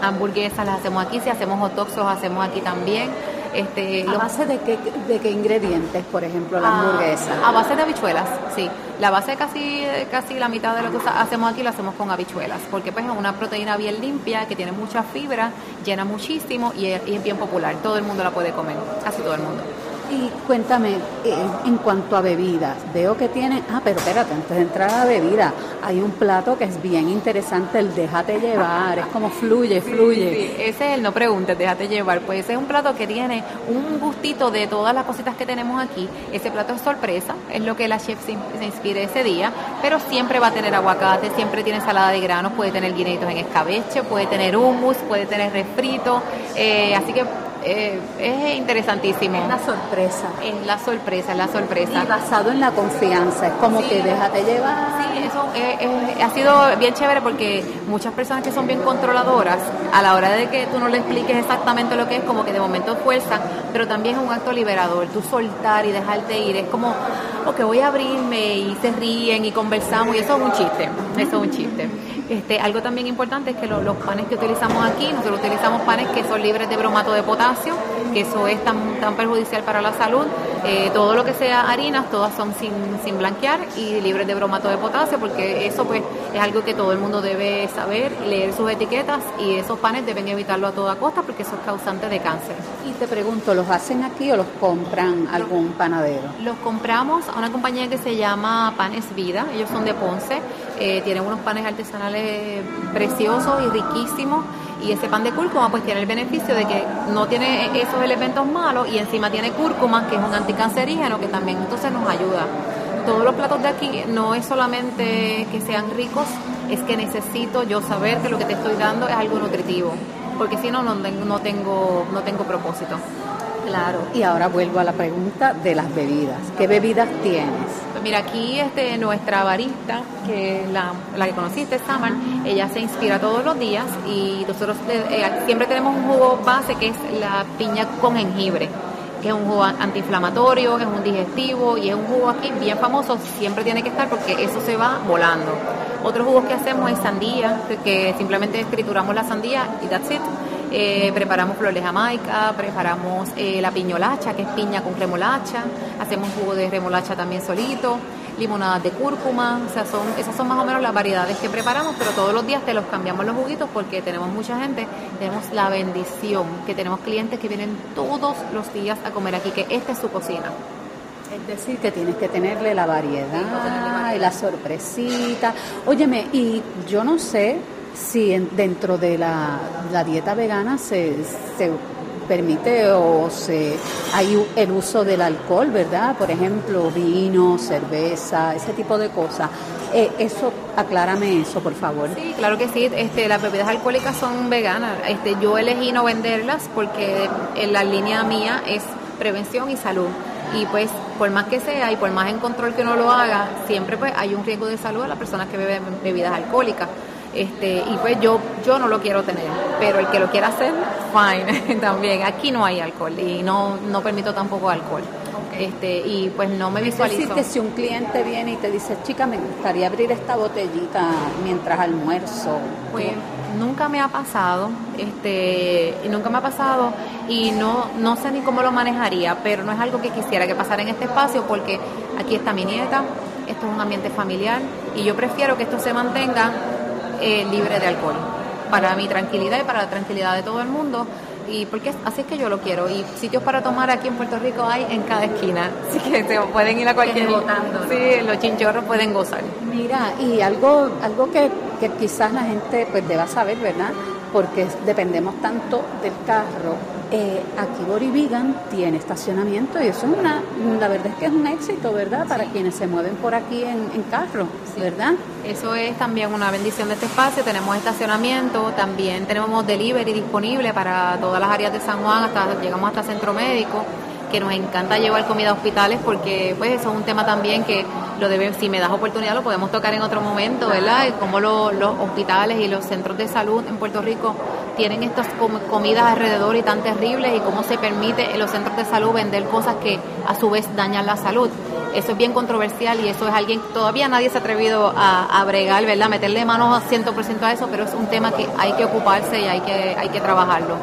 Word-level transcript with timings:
hamburguesas 0.01 0.65
las 0.65 0.79
hacemos 0.79 1.05
aquí, 1.05 1.19
si 1.21 1.29
hacemos 1.29 1.59
hot 1.59 1.75
dogs 1.75 1.97
los 1.97 2.07
hacemos 2.07 2.47
aquí 2.47 2.61
también 2.61 3.11
Este, 3.57 4.05
¿A 4.07 4.19
base 4.19 4.45
de 4.45 4.59
qué, 4.59 4.79
de 5.09 5.19
qué 5.19 5.31
ingredientes, 5.31 6.05
por 6.13 6.23
ejemplo, 6.23 6.61
la 6.61 6.81
hamburguesa? 6.81 7.33
A 7.43 7.53
base 7.53 7.75
de 7.75 7.83
habichuelas, 7.83 8.29
sí. 8.55 8.69
La 9.01 9.11
base 9.11 9.35
casi, 9.37 9.83
casi 10.11 10.35
la 10.35 10.49
mitad 10.49 10.77
de 10.77 10.83
lo 10.83 10.91
que 10.91 10.99
hacemos 11.09 11.51
aquí 11.51 11.63
lo 11.63 11.71
hacemos 11.71 11.95
con 11.95 12.11
habichuelas, 12.11 12.61
porque 12.71 12.93
pues 12.93 13.07
es 13.07 13.11
una 13.11 13.33
proteína 13.33 13.79
bien 13.79 14.01
limpia, 14.01 14.47
que 14.47 14.57
tiene 14.57 14.73
mucha 14.73 15.03
fibra, 15.03 15.53
llena 15.87 16.05
muchísimo 16.05 16.75
y 16.77 16.87
es, 16.87 17.01
y 17.07 17.15
es 17.15 17.25
bien 17.25 17.39
popular. 17.39 17.77
Todo 17.83 17.97
el 17.97 18.05
mundo 18.05 18.23
la 18.23 18.31
puede 18.31 18.53
comer, 18.53 18.77
casi 19.03 19.23
todo 19.23 19.35
el 19.35 19.41
mundo. 19.43 19.63
Y 20.11 20.29
cuéntame, 20.47 20.91
eh, 21.25 21.35
en 21.65 21.77
cuanto 21.79 22.17
a 22.17 22.21
bebidas, 22.21 22.77
veo 22.95 23.17
que 23.17 23.29
tienen, 23.29 23.65
ah, 23.73 23.81
pero 23.83 23.99
espérate, 23.99 24.35
antes 24.35 24.57
de 24.57 24.63
entrar 24.63 24.91
a 24.91 24.99
la 24.99 25.05
bebida, 25.05 25.53
hay 25.83 26.01
un 26.01 26.13
plato 26.13 26.57
que 26.57 26.65
es 26.65 26.81
bien 26.81 27.09
interesante, 27.09 27.81
el 27.81 27.93
déjate 27.95 28.39
llevar, 28.39 29.01
es 29.01 29.07
como 29.07 29.31
fluye, 29.31 29.81
fluye. 29.81 30.31
Sí, 30.31 30.63
ese 30.63 30.89
es 30.89 30.95
el 30.95 31.03
no 31.03 31.13
preguntes, 31.13 31.59
déjate 31.59 31.89
llevar, 31.89 32.21
pues 32.21 32.41
ese 32.41 32.53
es 32.53 32.59
un 32.59 32.67
plato 32.67 32.95
que 32.95 33.07
tiene 33.07 33.43
un 33.69 33.99
gustito 33.99 34.51
de 34.51 34.69
todas 34.69 34.95
las 34.95 35.05
cositas 35.05 35.35
que 35.35 35.45
tenemos 35.45 35.83
aquí. 35.83 36.09
Ese 36.33 36.53
plato 36.53 36.75
es 36.75 36.83
sorpresa, 36.83 37.35
es 37.53 37.63
lo 37.63 37.75
que 37.75 37.89
la 37.89 37.99
chef 37.99 38.25
se, 38.25 38.33
inspire 38.33 39.05
ese 39.05 39.25
día, 39.25 39.53
pero 39.83 39.99
siempre 39.99 40.39
va 40.39 40.49
a 40.49 40.53
tener 40.53 40.75
aguacate, 40.75 41.31
siempre 41.35 41.65
tiene 41.65 41.81
ensalada 41.81 42.11
de 42.11 42.21
granos, 42.21 42.53
puede 42.53 42.71
tener 42.71 42.95
guineitos 42.95 43.29
en 43.29 43.39
escabeche, 43.39 44.05
puede 44.05 44.27
tener 44.27 44.57
hummus, 44.57 44.97
puede 45.09 45.27
tener 45.27 45.53
refrito, 45.53 46.23
eh, 46.55 46.95
así 46.95 47.13
que 47.13 47.25
eh, 47.67 48.01
es 48.21 48.57
interesantísimo. 48.57 49.37
Es 49.39 49.49
la 49.49 49.59
sorpresa. 49.59 50.29
Es 50.41 50.67
la 50.67 50.79
sorpresa, 50.79 51.33
es 51.33 51.39
la 51.39 51.49
sorpresa. 51.49 52.03
Y 52.05 52.07
basado 52.07 52.53
en 52.53 52.61
la 52.61 52.71
confianza, 52.71 53.49
es 53.49 53.53
como 53.55 53.81
que 53.81 54.03
déjate 54.03 54.45
llevar. 54.45 55.03
Sí, 55.03 55.25
eso 55.25 55.49
eh, 55.57 55.77
eh, 55.81 56.23
ha 56.23 56.31
sido 56.31 56.77
bien 56.79 56.95
chévere 56.95 57.21
porque 57.21 57.65
muchas 57.89 58.13
personas 58.13 58.45
que 58.45 58.53
son 58.53 58.69
bien 58.69 58.83
controladoras, 58.83 59.59
a 59.93 60.01
la 60.01 60.15
hora 60.15 60.31
de 60.31 60.49
que 60.49 60.67
tú 60.67 60.79
no 60.79 60.89
le 60.89 60.99
expliques 60.99 61.37
exactamente 61.37 61.97
lo 61.97 62.09
que 62.09 62.17
es, 62.17 62.23
como 62.23 62.45
que 62.45 62.53
de 62.53 62.61
momento 62.61 62.95
fuerzan, 62.97 63.41
pero 63.73 63.89
también 63.89 64.15
es 64.15 64.23
un 64.23 64.33
acto 64.33 64.53
liberador, 64.53 65.09
tú 65.09 65.21
soltar 65.23 65.87
y 65.87 65.91
dejarte 65.91 66.39
ir, 66.39 66.57
es 66.57 66.69
como, 66.69 66.95
ok, 67.47 67.63
voy 67.65 67.81
a 67.81 67.89
abrirme 67.89 68.59
y 68.59 68.77
se 68.81 68.93
ríen 68.93 69.45
y 69.45 69.51
conversamos 69.51 70.15
y 70.15 70.21
eso 70.21 70.37
es 70.37 70.43
un 70.43 70.53
chiste, 70.53 70.89
eso 71.17 71.37
es 71.37 71.43
un 71.43 71.51
chiste. 71.51 71.91
Este, 72.29 72.59
algo 72.59 72.83
también 72.83 73.07
importante 73.07 73.51
es 73.53 73.57
que 73.57 73.67
los 73.69 73.97
panes 73.99 74.27
que 74.27 74.35
utilizamos 74.35 74.85
aquí, 74.85 75.09
nosotros 75.13 75.39
utilizamos 75.39 75.83
panes 75.83 76.09
que 76.09 76.25
son 76.25 76.43
libres 76.43 76.69
de 76.69 76.77
bromato 76.77 77.13
de 77.13 77.23
potasio, 77.23 77.77
que 78.17 78.23
eso 78.23 78.47
es 78.47 78.65
tan, 78.65 78.99
tan 78.99 79.15
perjudicial 79.15 79.63
para 79.63 79.83
la 79.83 79.93
salud. 79.93 80.25
Eh, 80.65 80.91
todo 80.95 81.15
lo 81.15 81.23
que 81.23 81.35
sea 81.35 81.71
harinas, 81.71 82.11
todas 82.11 82.35
son 82.35 82.55
sin, 82.55 82.73
sin 83.05 83.19
blanquear 83.19 83.61
y 83.77 84.01
libres 84.01 84.27
de 84.27 84.35
bromato 84.35 84.71
de 84.71 84.79
potasio, 84.79 85.19
porque 85.19 85.67
eso 85.67 85.85
pues 85.85 86.03
es 86.33 86.41
algo 86.41 86.65
que 86.65 86.73
todo 86.73 86.93
el 86.93 86.99
mundo 86.99 87.21
debe 87.21 87.69
saber, 87.69 88.11
leer 88.27 88.55
sus 88.55 88.71
etiquetas 88.71 89.21
y 89.39 89.57
esos 89.57 89.79
panes 89.81 90.07
deben 90.07 90.29
evitarlo 90.29 90.67
a 90.67 90.73
toda 90.73 90.97
costa 90.97 91.21
porque 91.21 91.43
eso 91.43 91.57
es 91.57 91.67
causante 91.67 92.09
de 92.09 92.21
cáncer. 92.21 92.57
Y 92.89 92.93
te 92.93 93.07
pregunto, 93.07 93.53
¿los 93.53 93.69
hacen 93.69 94.03
aquí 94.03 94.33
o 94.33 94.37
los 94.39 94.47
compran 94.59 95.29
algún 95.31 95.73
panadero? 95.73 96.23
Los 96.43 96.57
compramos 96.65 97.29
a 97.29 97.37
una 97.37 97.53
compañía 97.53 97.87
que 97.91 97.99
se 97.99 98.17
llama 98.17 98.73
Panes 98.79 99.15
Vida, 99.15 99.45
ellos 99.55 99.69
son 99.69 99.85
de 99.85 99.93
Ponce, 99.93 100.41
eh, 100.81 101.03
tienen 101.03 101.23
unos 101.23 101.41
panes 101.41 101.67
artesanales 101.67 102.63
preciosos 102.95 103.63
y 103.63 103.69
riquísimos 103.69 104.43
y 104.83 104.93
ese 104.93 105.09
pan 105.09 105.25
de 105.25 105.33
cúrcuma 105.33 105.71
pues 105.71 105.85
tiene 105.85 106.01
el 106.01 106.07
beneficio 106.07 106.55
de 106.55 106.65
que 106.67 106.85
no 107.13 107.27
tiene 107.27 107.67
esos 107.81 108.03
elementos 108.03 108.47
malos 108.47 108.89
y 108.89 108.99
encima 108.99 109.31
tiene 109.31 109.51
cúrcuma 109.53 110.09
que 110.09 110.17
es 110.17 110.23
un 110.23 110.35
anticancerígeno 110.35 111.19
que 111.19 111.29
también 111.29 111.59
entonces 111.59 111.91
nos 111.93 112.09
ayuda. 112.09 112.47
Todos 113.05 113.25
los 113.25 113.35
platos 113.35 113.63
de 113.63 113.69
aquí 113.69 114.03
no 114.09 114.35
es 114.35 114.45
solamente 114.45 115.47
que 115.53 115.61
sean 115.61 115.91
ricos, 115.97 116.27
es 116.71 116.81
que 116.81 116.97
necesito 116.97 117.63
yo 117.63 117.81
saber 117.81 118.19
que 118.19 118.29
lo 118.29 118.39
que 118.39 118.45
te 118.45 118.55
estoy 118.55 118.75
dando 118.77 119.09
es 119.09 119.15
algo 119.15 119.39
nutritivo, 119.39 119.93
porque 120.37 120.59
si 120.59 120.71
no, 120.71 120.83
no 120.83 121.39
tengo, 121.39 122.07
no 122.13 122.21
tengo 122.23 122.45
propósito. 122.45 122.97
Claro. 123.67 123.99
Y 124.15 124.23
ahora 124.23 124.49
vuelvo 124.49 124.81
a 124.81 124.85
la 124.85 124.93
pregunta 124.93 125.53
de 125.53 125.75
las 125.75 125.93
bebidas. 125.95 126.41
¿Qué 126.59 126.67
bebidas 126.67 127.09
tienes? 127.23 127.86
Mira, 128.07 128.19
aquí 128.19 128.61
este, 128.61 128.97
nuestra 128.99 129.43
barista, 129.43 130.01
que 130.25 130.65
la, 130.73 130.93
la 131.17 131.27
que 131.27 131.33
conociste, 131.33 131.81
Samar, 131.81 132.13
ella 132.45 132.69
se 132.69 132.79
inspira 132.79 133.19
todos 133.19 133.45
los 133.45 133.59
días 133.59 133.85
y 134.07 134.45
nosotros 134.47 134.77
eh, 134.89 135.29
siempre 135.45 135.67
tenemos 135.67 135.93
un 135.97 136.05
jugo 136.05 136.39
base 136.45 136.77
que 136.77 136.91
es 136.91 136.97
la 137.19 137.45
piña 137.59 137.85
con 138.01 138.15
jengibre 138.15 138.69
que 139.21 139.29
es 139.29 139.35
un 139.35 139.45
jugo 139.47 139.65
antiinflamatorio, 139.65 140.79
es 140.79 140.87
un 140.87 141.03
digestivo 141.03 141.77
y 141.77 141.89
es 141.89 141.97
un 141.97 142.05
jugo 142.05 142.31
aquí 142.31 142.53
bien 142.61 142.79
famoso, 142.79 143.19
siempre 143.41 143.65
tiene 143.65 143.83
que 143.83 143.89
estar 143.89 144.09
porque 144.09 144.45
eso 144.45 144.61
se 144.61 144.77
va 144.77 145.01
volando. 145.09 145.51
Otros 146.05 146.25
jugos 146.29 146.45
que 146.45 146.55
hacemos 146.55 146.89
es 146.93 146.99
sandía, 147.01 147.63
que 147.83 148.15
simplemente 148.19 148.61
escrituramos 148.61 149.17
la 149.17 149.25
sandía 149.25 149.67
y 149.83 149.89
that's 149.89 150.13
it. 150.13 150.21
Eh, 150.79 151.11
preparamos 151.15 151.57
flores 151.57 151.83
jamaica, 151.83 152.53
preparamos 152.55 153.31
eh, 153.35 153.63
la 153.63 153.71
piñolacha, 153.71 154.35
que 154.37 154.43
es 154.43 154.49
piña 154.49 154.83
con 154.83 154.95
remolacha, 154.95 155.65
hacemos 155.99 156.29
jugo 156.39 156.55
de 156.55 156.69
remolacha 156.69 157.17
también 157.17 157.41
solito, 157.41 157.97
limonadas 158.39 158.83
de 158.83 158.91
cúrcuma, 158.91 159.59
o 159.67 159.73
sea, 159.73 159.87
son, 159.87 160.03
esas 160.19 160.37
son 160.37 160.49
más 160.49 160.63
o 160.63 160.67
menos 160.67 160.83
las 160.83 160.93
variedades 160.93 161.39
que 161.39 161.49
preparamos, 161.49 161.95
pero 161.99 162.11
todos 162.11 162.35
los 162.35 162.47
días 162.47 162.61
te 162.67 162.75
los 162.75 162.85
cambiamos 162.89 163.25
los 163.25 163.35
juguitos 163.35 163.71
porque 163.73 164.03
tenemos 164.03 164.29
mucha 164.29 164.61
gente, 164.61 164.87
tenemos 165.19 165.51
la 165.55 165.71
bendición, 165.71 166.45
que 166.67 166.75
tenemos 166.75 167.01
clientes 167.01 167.41
que 167.41 167.49
vienen 167.49 167.75
todos 167.95 168.37
los 168.53 168.71
días 168.75 168.99
a 169.03 169.13
comer 169.13 169.37
aquí, 169.37 169.53
que 169.53 169.67
esta 169.71 169.93
es 169.93 169.99
su 169.99 170.11
cocina. 170.11 170.53
Es 171.35 171.47
decir, 171.47 171.79
que 171.79 171.91
tienes 171.91 172.17
que 172.17 172.29
tenerle 172.29 172.75
la 172.75 172.85
variedad 172.85 174.15
y 174.15 174.19
la 174.19 174.31
sorpresita. 174.31 175.55
Óyeme, 175.87 176.27
y 176.35 176.63
yo 176.87 177.03
no 177.03 177.19
sé 177.19 177.57
si 177.97 178.37
dentro 178.39 178.99
de 178.99 179.19
la, 179.19 179.59
dieta 180.05 180.35
vegana 180.35 180.79
se, 180.79 181.17
se 181.57 181.71
permite 182.27 182.91
o 182.91 183.31
se 183.31 183.77
hay 184.13 184.47
el 184.57 184.71
uso 184.73 185.05
del 185.05 185.23
alcohol, 185.23 185.71
¿verdad? 185.71 186.17
Por 186.17 186.31
ejemplo, 186.31 186.91
vino, 186.91 187.59
cerveza, 187.59 188.55
ese 188.55 188.73
tipo 188.73 188.99
de 188.99 189.09
cosas. 189.11 189.51
Eh, 189.95 190.11
eso, 190.19 190.53
aclárame 190.77 191.41
eso, 191.41 191.61
por 191.61 191.75
favor. 191.75 192.11
Sí, 192.15 192.35
claro 192.37 192.59
que 192.59 192.69
sí. 192.69 192.91
Este, 192.93 193.29
las 193.29 193.41
bebidas 193.41 193.69
alcohólicas 193.69 194.17
son 194.17 194.51
veganas. 194.51 194.99
Este, 195.09 195.37
yo 195.41 195.57
elegí 195.57 195.93
no 195.93 196.05
venderlas 196.05 196.69
porque 196.75 197.29
en 197.55 197.73
la 197.73 197.85
línea 197.85 198.23
mía 198.25 198.63
es 198.67 198.83
prevención 199.19 199.71
y 199.71 199.77
salud. 199.77 200.09
Y 200.55 200.67
pues, 200.67 200.91
por 201.19 201.31
más 201.31 201.47
que 201.47 201.61
sea 201.61 201.91
y 201.93 201.97
por 201.97 202.11
más 202.11 202.31
en 202.31 202.39
control 202.39 202.75
que 202.75 202.83
uno 202.83 202.97
lo 202.97 203.11
haga, 203.11 203.49
siempre 203.67 203.97
pues 203.97 204.13
hay 204.17 204.35
un 204.35 204.45
riesgo 204.45 204.67
de 204.67 204.79
salud 204.79 205.03
a 205.03 205.09
las 205.09 205.19
personas 205.19 205.49
que 205.49 205.57
beben 205.57 205.83
bebidas 206.03 206.33
alcohólicas. 206.33 206.89
Este, 207.37 207.77
y 207.79 207.99
pues 208.01 208.19
yo, 208.21 208.39
yo 208.65 208.79
no 208.79 208.89
lo 208.89 209.01
quiero 209.01 209.23
tener, 209.23 209.47
pero 209.79 209.99
el 209.99 210.07
que 210.09 210.19
lo 210.19 210.31
quiera 210.31 210.49
hacer, 210.49 210.73
fine, 211.13 211.77
también. 211.81 212.23
Aquí 212.25 212.51
no 212.51 212.65
hay 212.65 212.81
alcohol 212.81 213.19
y 213.19 213.43
no, 213.43 213.77
no 213.77 214.03
permito 214.03 214.33
tampoco 214.33 214.71
alcohol. 214.71 215.03
Este, 215.59 215.99
y 215.99 216.31
pues 216.35 216.51
no 216.51 216.71
me 216.71 216.83
visualizo. 216.83 217.23
Es 217.23 217.31
que 217.31 217.45
si 217.45 217.59
un 217.59 217.71
cliente 217.71 218.23
viene 218.23 218.53
y 218.53 218.57
te 218.57 218.71
dice, 218.71 218.97
chica, 219.05 219.27
me 219.27 219.39
gustaría 219.39 219.87
abrir 219.87 220.13
esta 220.13 220.37
botellita 220.37 221.09
mientras 221.45 221.79
almuerzo. 221.79 222.59
Pues 222.93 223.13
nunca 223.59 223.89
me 223.89 224.01
ha 224.01 224.09
pasado, 224.09 224.69
este, 224.99 225.95
nunca 226.11 226.29
me 226.31 226.39
ha 226.39 226.43
pasado 226.43 226.93
y 227.29 227.51
no, 227.53 227.87
no 227.99 228.17
sé 228.17 228.31
ni 228.31 228.41
cómo 228.41 228.63
lo 228.63 228.71
manejaría, 228.71 229.39
pero 229.43 229.65
no 229.65 229.73
es 229.73 229.81
algo 229.81 230.01
que 230.01 230.11
quisiera 230.11 230.47
que 230.47 230.55
pasara 230.55 230.83
en 230.83 230.89
este 230.89 231.05
espacio 231.05 231.45
porque 231.45 231.81
aquí 232.19 232.35
está 232.35 232.53
mi 232.53 232.65
nieta, 232.65 233.03
esto 233.47 233.67
es 233.67 233.73
un 233.73 233.81
ambiente 233.81 234.11
familiar 234.11 234.61
y 234.95 235.05
yo 235.05 235.15
prefiero 235.17 235.57
que 235.57 235.63
esto 235.63 235.79
se 235.79 235.93
mantenga 235.95 236.53
eh, 237.21 237.47
libre 237.51 237.79
de 237.79 237.87
alcohol, 237.87 238.17
para 238.71 238.95
mi 238.97 239.09
tranquilidad 239.09 239.61
y 239.61 239.65
para 239.65 239.83
la 239.83 239.91
tranquilidad 239.91 240.35
de 240.37 240.43
todo 240.43 240.61
el 240.61 240.69
mundo. 240.69 241.07
Y 241.49 241.65
porque 241.67 241.93
así 242.05 242.23
es 242.23 242.27
que 242.27 242.39
yo 242.39 242.49
lo 242.49 242.59
quiero. 242.59 242.91
Y 242.91 243.05
sitios 243.19 243.43
para 243.43 243.63
tomar 243.63 243.89
aquí 243.91 244.09
en 244.09 244.15
Puerto 244.15 244.39
Rico 244.39 244.65
hay 244.65 244.85
en 244.91 245.03
cada 245.03 245.27
esquina. 245.27 245.71
Así 245.89 246.01
que 246.01 246.25
se 246.25 246.41
pueden 246.41 246.79
ir 246.79 246.89
a 246.89 246.95
cualquier. 246.95 247.29
Sí, 247.89 248.27
los 248.27 248.39
chinchorros 248.41 248.85
pueden 248.85 249.15
gozar. 249.15 249.43
Mira, 249.73 250.13
y 250.21 250.41
algo, 250.41 250.91
algo 251.01 251.31
que, 251.31 251.49
que 251.79 251.89
quizás 251.91 252.33
la 252.33 252.43
gente 252.43 252.89
pues 252.91 253.07
deba 253.07 253.29
saber, 253.29 253.59
¿verdad? 253.59 253.91
Porque 254.33 254.67
dependemos 254.85 255.41
tanto 255.41 255.83
del 256.03 256.13
carro 256.27 256.96
eh, 257.13 257.41
aquí 257.57 257.85
Borivigan 257.87 258.55
tiene 258.71 258.97
estacionamiento 258.97 259.81
y 259.81 259.87
eso 259.87 260.07
es 260.07 260.19
una, 260.19 260.43
la 260.81 260.89
verdad 260.89 261.07
es 261.07 261.15
que 261.15 261.27
es 261.27 261.33
un 261.33 261.47
éxito, 261.47 261.93
¿verdad? 261.93 262.27
Para 262.27 262.47
quienes 262.47 262.75
se 262.75 262.87
mueven 262.87 263.15
por 263.17 263.35
aquí 263.35 263.63
en, 263.63 264.03
carro, 264.11 264.47
¿verdad? 264.79 265.15
Eso 265.45 265.75
es 265.75 265.97
también 265.99 266.33
una 266.33 266.51
bendición 266.51 266.89
de 266.89 266.95
este 266.95 267.07
espacio, 267.07 267.45
tenemos 267.45 267.77
estacionamiento, 267.77 268.73
también 268.77 269.27
tenemos 269.27 269.67
delivery 269.67 270.13
disponible 270.13 270.73
para 270.73 271.17
todas 271.21 271.41
las 271.41 271.51
áreas 271.51 271.73
de 271.73 271.81
San 271.81 272.03
Juan, 272.03 272.25
hasta 272.25 272.61
llegamos 272.61 272.89
hasta 272.89 273.03
Centro 273.03 273.33
Médico 273.33 273.85
que 274.31 274.41
nos 274.41 274.53
encanta 274.53 274.99
llevar 274.99 275.27
comida 275.27 275.51
a 275.51 275.53
hospitales 275.53 276.01
porque 276.05 276.55
pues 276.59 276.73
eso 276.73 276.91
es 276.91 276.97
un 276.97 277.05
tema 277.05 277.25
también 277.25 277.63
que 277.63 277.85
lo 278.21 278.29
debe, 278.29 278.53
si 278.55 278.69
me 278.69 278.81
das 278.81 278.91
oportunidad 278.91 279.35
lo 279.35 279.43
podemos 279.43 279.71
tocar 279.71 279.95
en 279.95 280.03
otro 280.03 280.21
momento, 280.21 280.69
¿verdad? 280.69 281.07
Como 281.21 281.39
los 281.39 282.01
hospitales 282.01 282.59
y 282.61 282.69
los 282.69 282.85
centros 282.85 283.17
de 283.17 283.29
salud 283.29 283.65
en 283.69 283.77
Puerto 283.77 284.03
Rico 284.03 284.35
tienen 284.77 285.03
estas 285.03 285.27
comidas 285.71 286.05
alrededor 286.05 286.55
y 286.57 286.63
tan 286.63 286.83
terribles 286.83 287.33
y 287.37 287.41
cómo 287.41 287.63
se 287.63 287.79
permite 287.79 288.33
en 288.33 288.39
los 288.39 288.51
centros 288.51 288.77
de 288.77 288.85
salud 288.85 289.13
vender 289.13 289.45
cosas 289.45 289.77
que 289.77 289.99
a 290.27 290.35
su 290.35 290.51
vez 290.51 290.69
dañan 290.77 291.07
la 291.07 291.17
salud. 291.17 291.49
Eso 291.95 292.13
es 292.13 292.19
bien 292.19 292.33
controversial 292.33 293.01
y 293.01 293.09
eso 293.09 293.27
es 293.27 293.35
alguien, 293.35 293.61
todavía 293.73 294.09
nadie 294.09 294.29
se 294.29 294.37
ha 294.37 294.41
atrevido 294.41 294.93
a, 294.95 295.41
a 295.41 295.45
bregar, 295.45 295.85
¿verdad? 295.87 296.09
Meterle 296.09 296.45
manos 296.45 296.83
100% 296.91 297.43
a 297.43 297.53
eso, 297.53 297.69
pero 297.71 297.85
es 297.85 297.95
un 297.95 298.07
tema 298.07 298.33
que 298.33 298.47
hay 298.59 298.73
que 298.75 298.85
ocuparse 298.85 299.41
y 299.41 299.45
hay 299.45 299.61
que, 299.61 299.73
hay 299.73 300.09
que 300.11 300.21
trabajarlo 300.21 300.77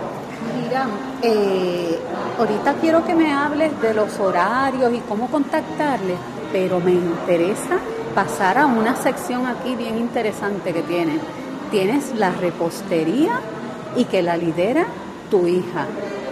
Mira, 0.62 0.88
eh, 1.22 2.00
ahorita 2.38 2.74
quiero 2.82 3.06
que 3.06 3.16
me 3.16 3.32
hables 3.32 3.80
de 3.82 3.94
los 3.94 4.20
horarios 4.20 4.94
y 4.94 5.00
cómo 5.00 5.28
contactarles, 5.28 6.18
pero 6.52 6.80
me 6.80 6.92
interesa 6.92 7.78
pasar 8.14 8.58
a 8.58 8.66
una 8.66 8.96
sección 8.96 9.46
aquí 9.48 9.76
bien 9.76 9.98
interesante 9.98 10.74
que 10.74 10.82
tienes. 10.82 11.22
Tienes 11.72 12.14
la 12.16 12.32
repostería 12.32 13.40
y 13.96 14.06
que 14.06 14.22
la 14.22 14.38
lidera 14.38 14.86
tu 15.30 15.48
hija. 15.48 15.88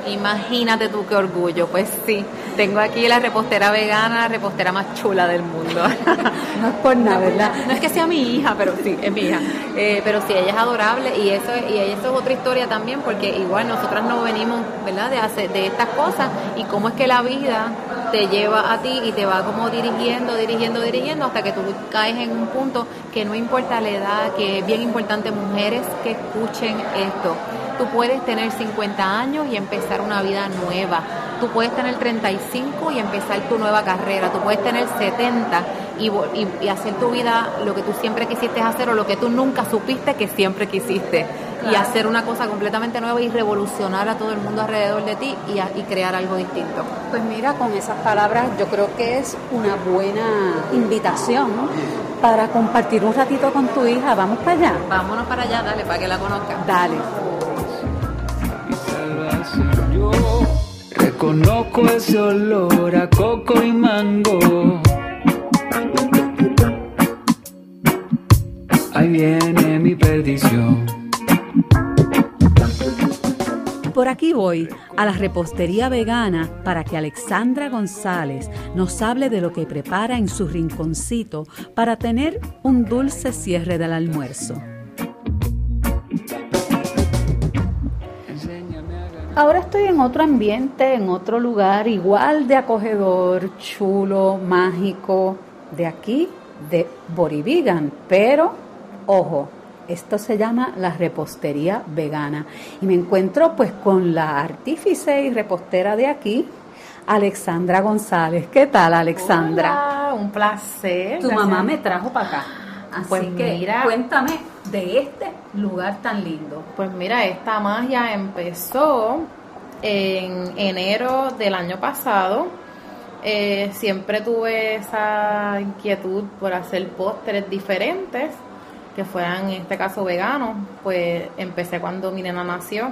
Imagínate 0.07 0.89
tú 0.89 1.05
qué 1.07 1.15
orgullo. 1.15 1.67
Pues 1.67 1.89
sí, 2.05 2.25
tengo 2.55 2.79
aquí 2.79 3.07
la 3.07 3.19
repostera 3.19 3.71
vegana, 3.71 4.21
la 4.21 4.27
repostera 4.27 4.71
más 4.71 4.93
chula 4.95 5.27
del 5.27 5.43
mundo. 5.43 5.81
no 6.61 6.67
es 6.67 6.73
por 6.81 6.95
nada, 6.97 7.19
¿verdad? 7.19 7.51
No 7.67 7.73
es 7.73 7.79
que 7.79 7.89
sea 7.89 8.07
mi 8.07 8.35
hija, 8.35 8.55
pero 8.57 8.73
sí, 8.83 8.97
es 9.01 9.11
mi 9.11 9.21
hija. 9.21 9.39
Eh, 9.75 10.01
pero 10.03 10.21
sí, 10.21 10.33
ella 10.33 10.51
es 10.51 10.57
adorable 10.57 11.17
y 11.17 11.29
eso, 11.29 11.51
y 11.69 11.77
eso 11.77 12.11
es 12.11 12.19
otra 12.19 12.33
historia 12.33 12.67
también, 12.67 13.01
porque 13.01 13.29
igual 13.37 13.67
nosotras 13.67 14.03
no 14.03 14.21
venimos, 14.23 14.61
¿verdad?, 14.85 15.09
de, 15.09 15.17
hacer, 15.17 15.51
de 15.51 15.67
estas 15.67 15.89
cosas 15.89 16.29
y 16.57 16.63
cómo 16.63 16.89
es 16.89 16.95
que 16.95 17.07
la 17.07 17.21
vida 17.21 17.71
te 18.11 18.27
lleva 18.27 18.73
a 18.73 18.81
ti 18.81 19.01
y 19.05 19.11
te 19.11 19.25
va 19.25 19.43
como 19.43 19.69
dirigiendo, 19.69 20.35
dirigiendo, 20.35 20.81
dirigiendo 20.81 21.25
hasta 21.25 21.41
que 21.41 21.51
tú 21.51 21.61
caes 21.89 22.17
en 22.17 22.31
un 22.31 22.47
punto 22.47 22.85
que 23.13 23.25
no 23.25 23.35
importa 23.35 23.81
la 23.81 23.89
edad, 23.89 24.33
que 24.35 24.59
es 24.59 24.65
bien 24.65 24.81
importante 24.81 25.31
mujeres 25.31 25.85
que 26.03 26.11
escuchen 26.11 26.77
esto 26.95 27.35
Tú 27.81 27.87
puedes 27.87 28.23
tener 28.25 28.51
50 28.51 29.19
años 29.19 29.47
y 29.51 29.55
empezar 29.55 30.01
una 30.01 30.21
vida 30.21 30.47
nueva. 30.49 31.01
Tú 31.39 31.47
puedes 31.47 31.75
tener 31.75 31.95
35 31.97 32.91
y 32.91 32.99
empezar 32.99 33.39
tu 33.49 33.57
nueva 33.57 33.83
carrera. 33.83 34.31
Tú 34.31 34.37
puedes 34.37 34.63
tener 34.63 34.85
70 34.99 35.63
y, 35.97 36.11
y, 36.63 36.67
hacer 36.67 36.93
tu 36.99 37.09
vida 37.09 37.49
lo 37.65 37.73
que 37.73 37.81
tú 37.81 37.91
siempre 37.99 38.27
quisiste 38.27 38.61
hacer 38.61 38.87
o 38.89 38.93
lo 38.93 39.07
que 39.07 39.17
tú 39.17 39.29
nunca 39.29 39.65
supiste 39.65 40.13
que 40.13 40.27
siempre 40.27 40.67
quisiste. 40.67 41.25
Y 41.69 41.75
hacer 41.75 42.07
una 42.07 42.23
cosa 42.23 42.47
completamente 42.47 42.99
nueva 43.01 43.21
y 43.21 43.29
revolucionar 43.29 44.09
a 44.09 44.15
todo 44.15 44.31
el 44.31 44.39
mundo 44.39 44.61
alrededor 44.61 45.05
de 45.05 45.15
ti 45.15 45.35
y, 45.47 45.59
y 45.79 45.83
crear 45.83 46.15
algo 46.15 46.35
distinto. 46.35 46.83
Pues 47.09 47.23
mira, 47.23 47.53
con 47.53 47.73
esas 47.73 47.97
palabras 47.99 48.47
yo 48.57 48.65
creo 48.67 48.95
que 48.95 49.19
es 49.19 49.37
una 49.51 49.75
buena 49.75 50.55
invitación 50.73 51.51
para 52.21 52.47
compartir 52.47 53.03
un 53.03 53.13
ratito 53.13 53.51
con 53.51 53.67
tu 53.67 53.85
hija. 53.85 54.15
Vamos 54.15 54.39
para 54.39 54.51
allá. 54.53 54.73
Vámonos 54.89 55.27
para 55.27 55.43
allá, 55.43 55.61
dale, 55.63 55.83
para 55.83 55.99
que 55.99 56.07
la 56.07 56.17
conozca. 56.17 56.57
Dale. 56.65 56.97
Conozco 61.21 61.85
ese 61.85 62.17
olor 62.17 62.95
a 62.95 63.07
coco 63.07 63.61
y 63.61 63.71
mango. 63.71 64.81
Ahí 68.95 69.07
viene 69.07 69.77
mi 69.77 69.93
perdición. 69.93 71.00
Por 74.01 74.09
aquí 74.09 74.33
voy 74.33 74.67
a 74.97 75.05
la 75.05 75.11
repostería 75.11 75.87
vegana 75.87 76.49
para 76.63 76.83
que 76.83 76.97
Alexandra 76.97 77.69
González 77.69 78.49
nos 78.73 78.99
hable 79.03 79.29
de 79.29 79.41
lo 79.41 79.53
que 79.53 79.67
prepara 79.67 80.17
en 80.17 80.27
su 80.27 80.47
rinconcito 80.47 81.45
para 81.75 81.97
tener 81.97 82.39
un 82.63 82.83
dulce 82.85 83.31
cierre 83.31 83.77
del 83.77 83.93
almuerzo. 83.93 84.55
Ahora 89.35 89.59
estoy 89.59 89.83
en 89.83 89.99
otro 89.99 90.23
ambiente, 90.23 90.95
en 90.95 91.07
otro 91.07 91.39
lugar, 91.39 91.87
igual 91.87 92.47
de 92.47 92.55
acogedor, 92.55 93.55
chulo, 93.59 94.39
mágico, 94.43 95.37
de 95.77 95.85
aquí, 95.85 96.27
de 96.71 96.87
Borivigan, 97.15 97.91
pero 98.09 98.53
ojo, 99.05 99.47
esto 99.91 100.17
se 100.17 100.37
llama 100.37 100.73
la 100.77 100.91
repostería 100.91 101.83
vegana. 101.87 102.45
Y 102.81 102.85
me 102.85 102.93
encuentro 102.93 103.55
pues 103.55 103.71
con 103.83 104.13
la 104.13 104.39
artífice 104.39 105.21
y 105.21 105.31
repostera 105.31 105.95
de 105.95 106.07
aquí, 106.07 106.47
Alexandra 107.07 107.81
González. 107.81 108.47
¿Qué 108.47 108.67
tal, 108.67 108.93
Alexandra? 108.93 110.01
un 110.13 110.31
placer. 110.31 111.19
Tu 111.19 111.31
mamá 111.31 111.63
me 111.63 111.77
trajo 111.77 112.11
para 112.11 112.27
acá. 112.27 112.45
Así 112.93 113.05
pues 113.07 113.21
que 113.35 113.53
mira, 113.53 113.83
cuéntame 113.83 114.37
de 114.69 114.99
este 114.99 115.31
lugar 115.53 116.01
tan 116.01 116.23
lindo. 116.23 116.63
Pues 116.75 116.91
mira, 116.91 117.25
esta 117.25 117.59
magia 117.59 118.13
empezó 118.13 119.21
en 119.81 120.53
enero 120.57 121.31
del 121.37 121.55
año 121.55 121.79
pasado. 121.79 122.47
Eh, 123.23 123.69
siempre 123.73 124.21
tuve 124.21 124.75
esa 124.75 125.59
inquietud 125.61 126.23
por 126.39 126.53
hacer 126.53 126.89
pósteres 126.89 127.49
diferentes, 127.49 128.31
que 128.95 129.05
fueran 129.05 129.49
en 129.49 129.61
este 129.61 129.77
caso 129.77 130.03
veganos. 130.03 130.55
Pues 130.83 131.23
empecé 131.37 131.79
cuando 131.79 132.11
mi 132.11 132.21
nena 132.21 132.43
nació, 132.43 132.91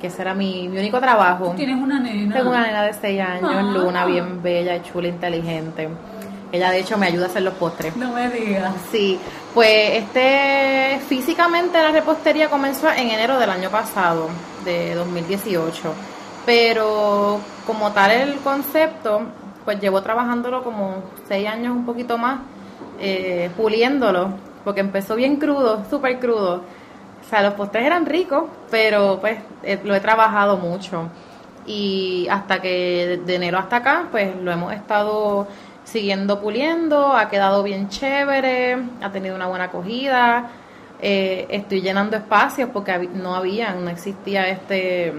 que 0.00 0.08
ese 0.08 0.22
era 0.22 0.34
mi, 0.34 0.68
único 0.68 1.00
trabajo. 1.00 1.52
¿Tienes 1.56 1.76
una 1.76 2.00
nena? 2.00 2.36
Tengo 2.36 2.50
una 2.50 2.66
nena 2.66 2.82
de 2.82 2.94
6 2.94 3.20
años, 3.20 3.52
ah. 3.54 3.62
Luna, 3.62 4.04
bien 4.06 4.42
bella, 4.42 4.82
chula, 4.82 5.08
inteligente. 5.08 5.88
Ella 6.52 6.70
de 6.70 6.80
hecho 6.80 6.98
me 6.98 7.06
ayuda 7.06 7.26
a 7.26 7.28
hacer 7.28 7.42
los 7.42 7.54
postres. 7.54 7.96
No 7.96 8.12
me 8.12 8.28
digas. 8.28 8.74
Sí, 8.90 9.18
pues 9.54 10.02
este 10.02 11.00
físicamente 11.08 11.80
la 11.80 11.92
repostería 11.92 12.48
comenzó 12.48 12.90
en 12.90 13.10
enero 13.10 13.38
del 13.38 13.50
año 13.50 13.70
pasado, 13.70 14.28
de 14.64 14.94
2018. 14.94 15.94
Pero 16.44 17.38
como 17.66 17.92
tal 17.92 18.10
el 18.10 18.34
concepto, 18.38 19.22
pues 19.64 19.80
llevo 19.80 20.02
trabajándolo 20.02 20.64
como 20.64 21.04
seis 21.28 21.46
años, 21.46 21.76
un 21.76 21.84
poquito 21.84 22.18
más, 22.18 22.40
eh, 22.98 23.50
puliéndolo, 23.56 24.30
porque 24.64 24.80
empezó 24.80 25.14
bien 25.14 25.36
crudo, 25.36 25.84
súper 25.88 26.18
crudo. 26.18 26.62
O 27.24 27.28
sea, 27.28 27.42
los 27.42 27.54
postres 27.54 27.86
eran 27.86 28.06
ricos, 28.06 28.44
pero 28.70 29.18
pues 29.20 29.38
eh, 29.62 29.78
lo 29.84 29.94
he 29.94 30.00
trabajado 30.00 30.56
mucho. 30.56 31.08
Y 31.66 32.26
hasta 32.30 32.60
que 32.60 33.20
de 33.24 33.34
enero 33.34 33.58
hasta 33.58 33.76
acá, 33.76 34.08
pues 34.10 34.34
lo 34.36 34.50
hemos 34.50 34.72
estado 34.72 35.46
siguiendo 35.84 36.40
puliendo, 36.40 37.16
ha 37.16 37.28
quedado 37.28 37.62
bien 37.62 37.88
chévere, 37.88 38.78
ha 39.02 39.10
tenido 39.12 39.34
una 39.34 39.46
buena 39.46 39.64
acogida. 39.64 40.50
Eh, 41.02 41.46
estoy 41.50 41.80
llenando 41.80 42.16
espacios 42.16 42.70
porque 42.72 43.08
no 43.14 43.34
había, 43.34 43.72
no 43.72 43.90
existía 43.90 44.48
este 44.48 45.14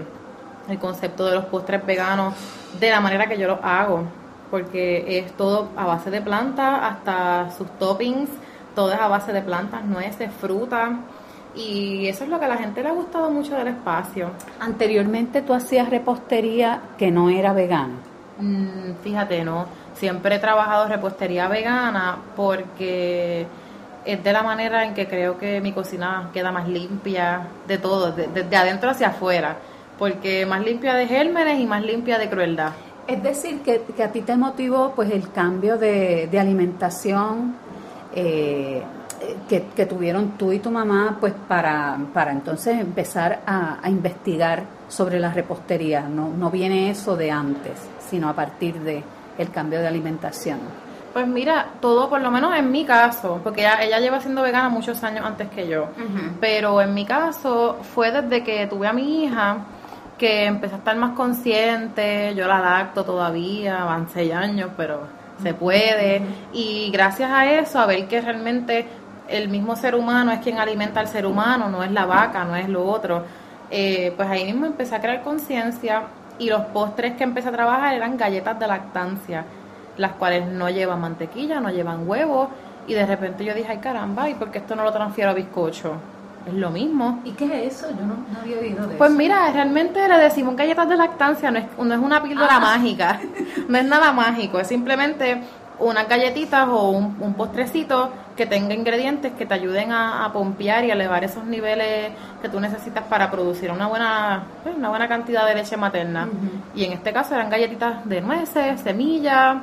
el 0.68 0.78
concepto 0.78 1.26
de 1.26 1.34
los 1.34 1.46
postres 1.46 1.84
veganos 1.84 2.34
de 2.78 2.90
la 2.90 3.00
manera 3.00 3.26
que 3.26 3.38
yo 3.38 3.48
lo 3.48 3.58
hago, 3.62 4.04
porque 4.50 5.18
es 5.18 5.32
todo 5.36 5.68
a 5.76 5.86
base 5.86 6.10
de 6.10 6.20
plantas, 6.20 6.80
hasta 6.82 7.50
sus 7.50 7.68
toppings, 7.78 8.30
todo 8.74 8.92
es 8.92 9.00
a 9.00 9.08
base 9.08 9.32
de 9.32 9.42
plantas, 9.42 9.84
nueces, 9.84 10.30
fruta. 10.32 11.00
Y 11.54 12.06
eso 12.06 12.24
es 12.24 12.30
lo 12.30 12.38
que 12.38 12.46
a 12.46 12.48
la 12.48 12.56
gente 12.56 12.82
le 12.82 12.88
ha 12.88 12.92
gustado 12.92 13.30
mucho 13.30 13.54
del 13.54 13.68
espacio. 13.68 14.30
Anteriormente 14.58 15.42
tú 15.42 15.52
hacías 15.52 15.90
repostería 15.90 16.80
que 16.96 17.10
no 17.10 17.28
era 17.28 17.52
vegana. 17.52 17.94
Mm, 18.38 18.94
fíjate, 19.02 19.44
no 19.44 19.66
Siempre 19.94 20.36
he 20.36 20.38
trabajado 20.38 20.88
repostería 20.88 21.48
vegana 21.48 22.18
porque 22.34 23.46
es 24.04 24.24
de 24.24 24.32
la 24.32 24.42
manera 24.42 24.84
en 24.84 24.94
que 24.94 25.06
creo 25.06 25.38
que 25.38 25.60
mi 25.60 25.72
cocina 25.72 26.30
queda 26.32 26.50
más 26.50 26.66
limpia 26.68 27.46
de 27.68 27.78
todo, 27.78 28.10
desde 28.10 28.56
adentro 28.56 28.90
hacia 28.90 29.08
afuera, 29.08 29.58
porque 29.98 30.44
más 30.46 30.64
limpia 30.64 30.94
de 30.94 31.06
gérmenes 31.06 31.60
y 31.60 31.66
más 31.66 31.82
limpia 31.82 32.18
de 32.18 32.28
crueldad. 32.28 32.72
Es 33.06 33.22
decir, 33.22 33.62
que, 33.62 34.02
a 34.02 34.08
ti 34.08 34.22
te 34.22 34.36
motivó 34.36 34.92
pues 34.94 35.10
el 35.10 35.30
cambio 35.30 35.76
de, 35.76 36.28
alimentación 36.38 37.54
eh, 38.14 38.82
que, 39.48 39.86
tuvieron 39.86 40.32
tú 40.38 40.52
y 40.52 40.58
tu 40.58 40.70
mamá 40.70 41.16
pues 41.20 41.32
para, 41.46 41.98
para 42.12 42.32
entonces 42.32 42.78
empezar 42.80 43.42
a, 43.46 43.78
a 43.82 43.90
investigar 43.90 44.64
sobre 44.88 45.20
la 45.20 45.32
repostería. 45.32 46.02
No, 46.02 46.28
no 46.28 46.50
viene 46.50 46.90
eso 46.90 47.16
de 47.16 47.30
antes, 47.30 47.78
sino 48.08 48.28
a 48.28 48.34
partir 48.34 48.80
de 48.80 49.02
el 49.38 49.50
cambio 49.50 49.80
de 49.80 49.88
alimentación? 49.88 50.58
Pues 51.12 51.26
mira, 51.26 51.66
todo 51.80 52.08
por 52.08 52.22
lo 52.22 52.30
menos 52.30 52.54
en 52.56 52.70
mi 52.70 52.84
caso, 52.86 53.40
porque 53.44 53.60
ella, 53.60 54.00
lleva 54.00 54.20
siendo 54.20 54.42
vegana 54.42 54.70
muchos 54.70 55.02
años 55.04 55.26
antes 55.26 55.50
que 55.50 55.68
yo, 55.68 55.88
pero 56.40 56.80
en 56.80 56.94
mi 56.94 57.04
caso 57.04 57.78
fue 57.94 58.10
desde 58.10 58.42
que 58.42 58.66
tuve 58.66 58.86
a 58.86 58.94
mi 58.94 59.24
hija 59.24 59.58
que 60.16 60.46
empecé 60.46 60.74
a 60.74 60.78
estar 60.78 60.96
más 60.96 61.14
consciente, 61.14 62.34
yo 62.34 62.46
la 62.46 62.58
adapto 62.58 63.04
todavía, 63.04 63.84
van 63.84 64.08
seis 64.08 64.32
años, 64.32 64.70
pero 64.74 65.00
se 65.42 65.54
puede, 65.54 66.22
y 66.52 66.90
gracias 66.90 67.30
a 67.30 67.50
eso, 67.50 67.78
a 67.78 67.86
ver 67.86 68.06
que 68.08 68.20
realmente 68.20 68.86
el 69.28 69.48
mismo 69.48 69.76
ser 69.76 69.94
humano 69.94 70.32
es 70.32 70.40
quien 70.40 70.58
alimenta 70.58 71.00
al 71.00 71.08
ser 71.08 71.26
humano, 71.26 71.68
no 71.68 71.82
es 71.82 71.90
la 71.90 72.06
vaca, 72.06 72.44
no 72.44 72.56
es 72.56 72.68
lo 72.68 72.84
otro, 72.84 73.24
eh, 73.70 74.12
pues 74.16 74.28
ahí 74.28 74.44
mismo 74.44 74.66
empecé 74.66 74.94
a 74.94 75.00
crear 75.00 75.22
conciencia 75.22 76.02
y 76.38 76.48
los 76.48 76.62
postres 76.66 77.14
que 77.14 77.24
empecé 77.24 77.48
a 77.48 77.52
trabajar 77.52 77.94
eran 77.94 78.16
galletas 78.16 78.58
de 78.58 78.66
lactancia, 78.66 79.44
las 79.96 80.12
cuales 80.12 80.46
no 80.46 80.68
llevan 80.68 81.00
mantequilla, 81.00 81.60
no 81.60 81.70
llevan 81.70 82.08
huevo, 82.08 82.50
y 82.86 82.94
de 82.94 83.06
repente 83.06 83.44
yo 83.44 83.54
dije, 83.54 83.70
ay 83.70 83.78
caramba, 83.78 84.28
¿y 84.28 84.34
por 84.34 84.50
qué 84.50 84.58
esto 84.58 84.74
no 84.74 84.84
lo 84.84 84.92
transfiero 84.92 85.30
a 85.30 85.34
bizcocho? 85.34 85.94
Es 86.46 86.54
lo 86.54 86.70
mismo. 86.70 87.20
¿Y 87.24 87.32
qué 87.32 87.66
es 87.66 87.76
eso? 87.76 87.90
Yo 87.90 88.04
no, 88.06 88.24
había 88.40 88.58
oído 88.58 88.86
de 88.86 88.96
pues 88.96 89.10
eso. 89.10 89.18
Mira, 89.18 89.50
realmente 89.52 90.06
le 90.08 90.18
decimos 90.18 90.56
galletas 90.56 90.88
de 90.88 90.96
lactancia, 90.96 91.50
no 91.50 91.58
es, 91.58 91.66
no 91.78 91.94
es 91.94 92.00
una 92.00 92.22
píldora 92.22 92.56
ah. 92.56 92.60
mágica, 92.76 93.20
no 93.68 93.78
es 93.78 93.84
nada 93.84 94.12
mágico, 94.12 94.58
es 94.58 94.66
simplemente 94.68 95.42
unas 95.78 96.08
galletitas 96.08 96.68
o 96.68 96.90
un, 96.90 97.34
postrecito 97.34 98.10
que 98.36 98.46
tenga 98.46 98.74
ingredientes 98.74 99.32
que 99.32 99.46
te 99.46 99.54
ayuden 99.54 99.92
a, 99.92 100.30
pompear 100.32 100.84
y 100.84 100.90
elevar 100.90 101.24
esos 101.24 101.44
niveles 101.44 102.12
que 102.40 102.48
tú 102.48 102.60
necesitas 102.60 103.04
para 103.04 103.30
producir 103.30 103.70
una 103.70 103.88
buena, 103.88 104.44
pues, 104.62 104.76
una 104.76 104.90
buena 104.90 105.08
cantidad 105.08 105.46
de 105.46 105.54
leche 105.54 105.76
materna. 105.76 106.28
Y 106.74 106.84
en 106.84 106.92
este 106.92 107.12
caso 107.12 107.34
eran 107.34 107.50
galletitas 107.50 108.06
de 108.08 108.20
nueces, 108.20 108.80
semillas, 108.80 109.56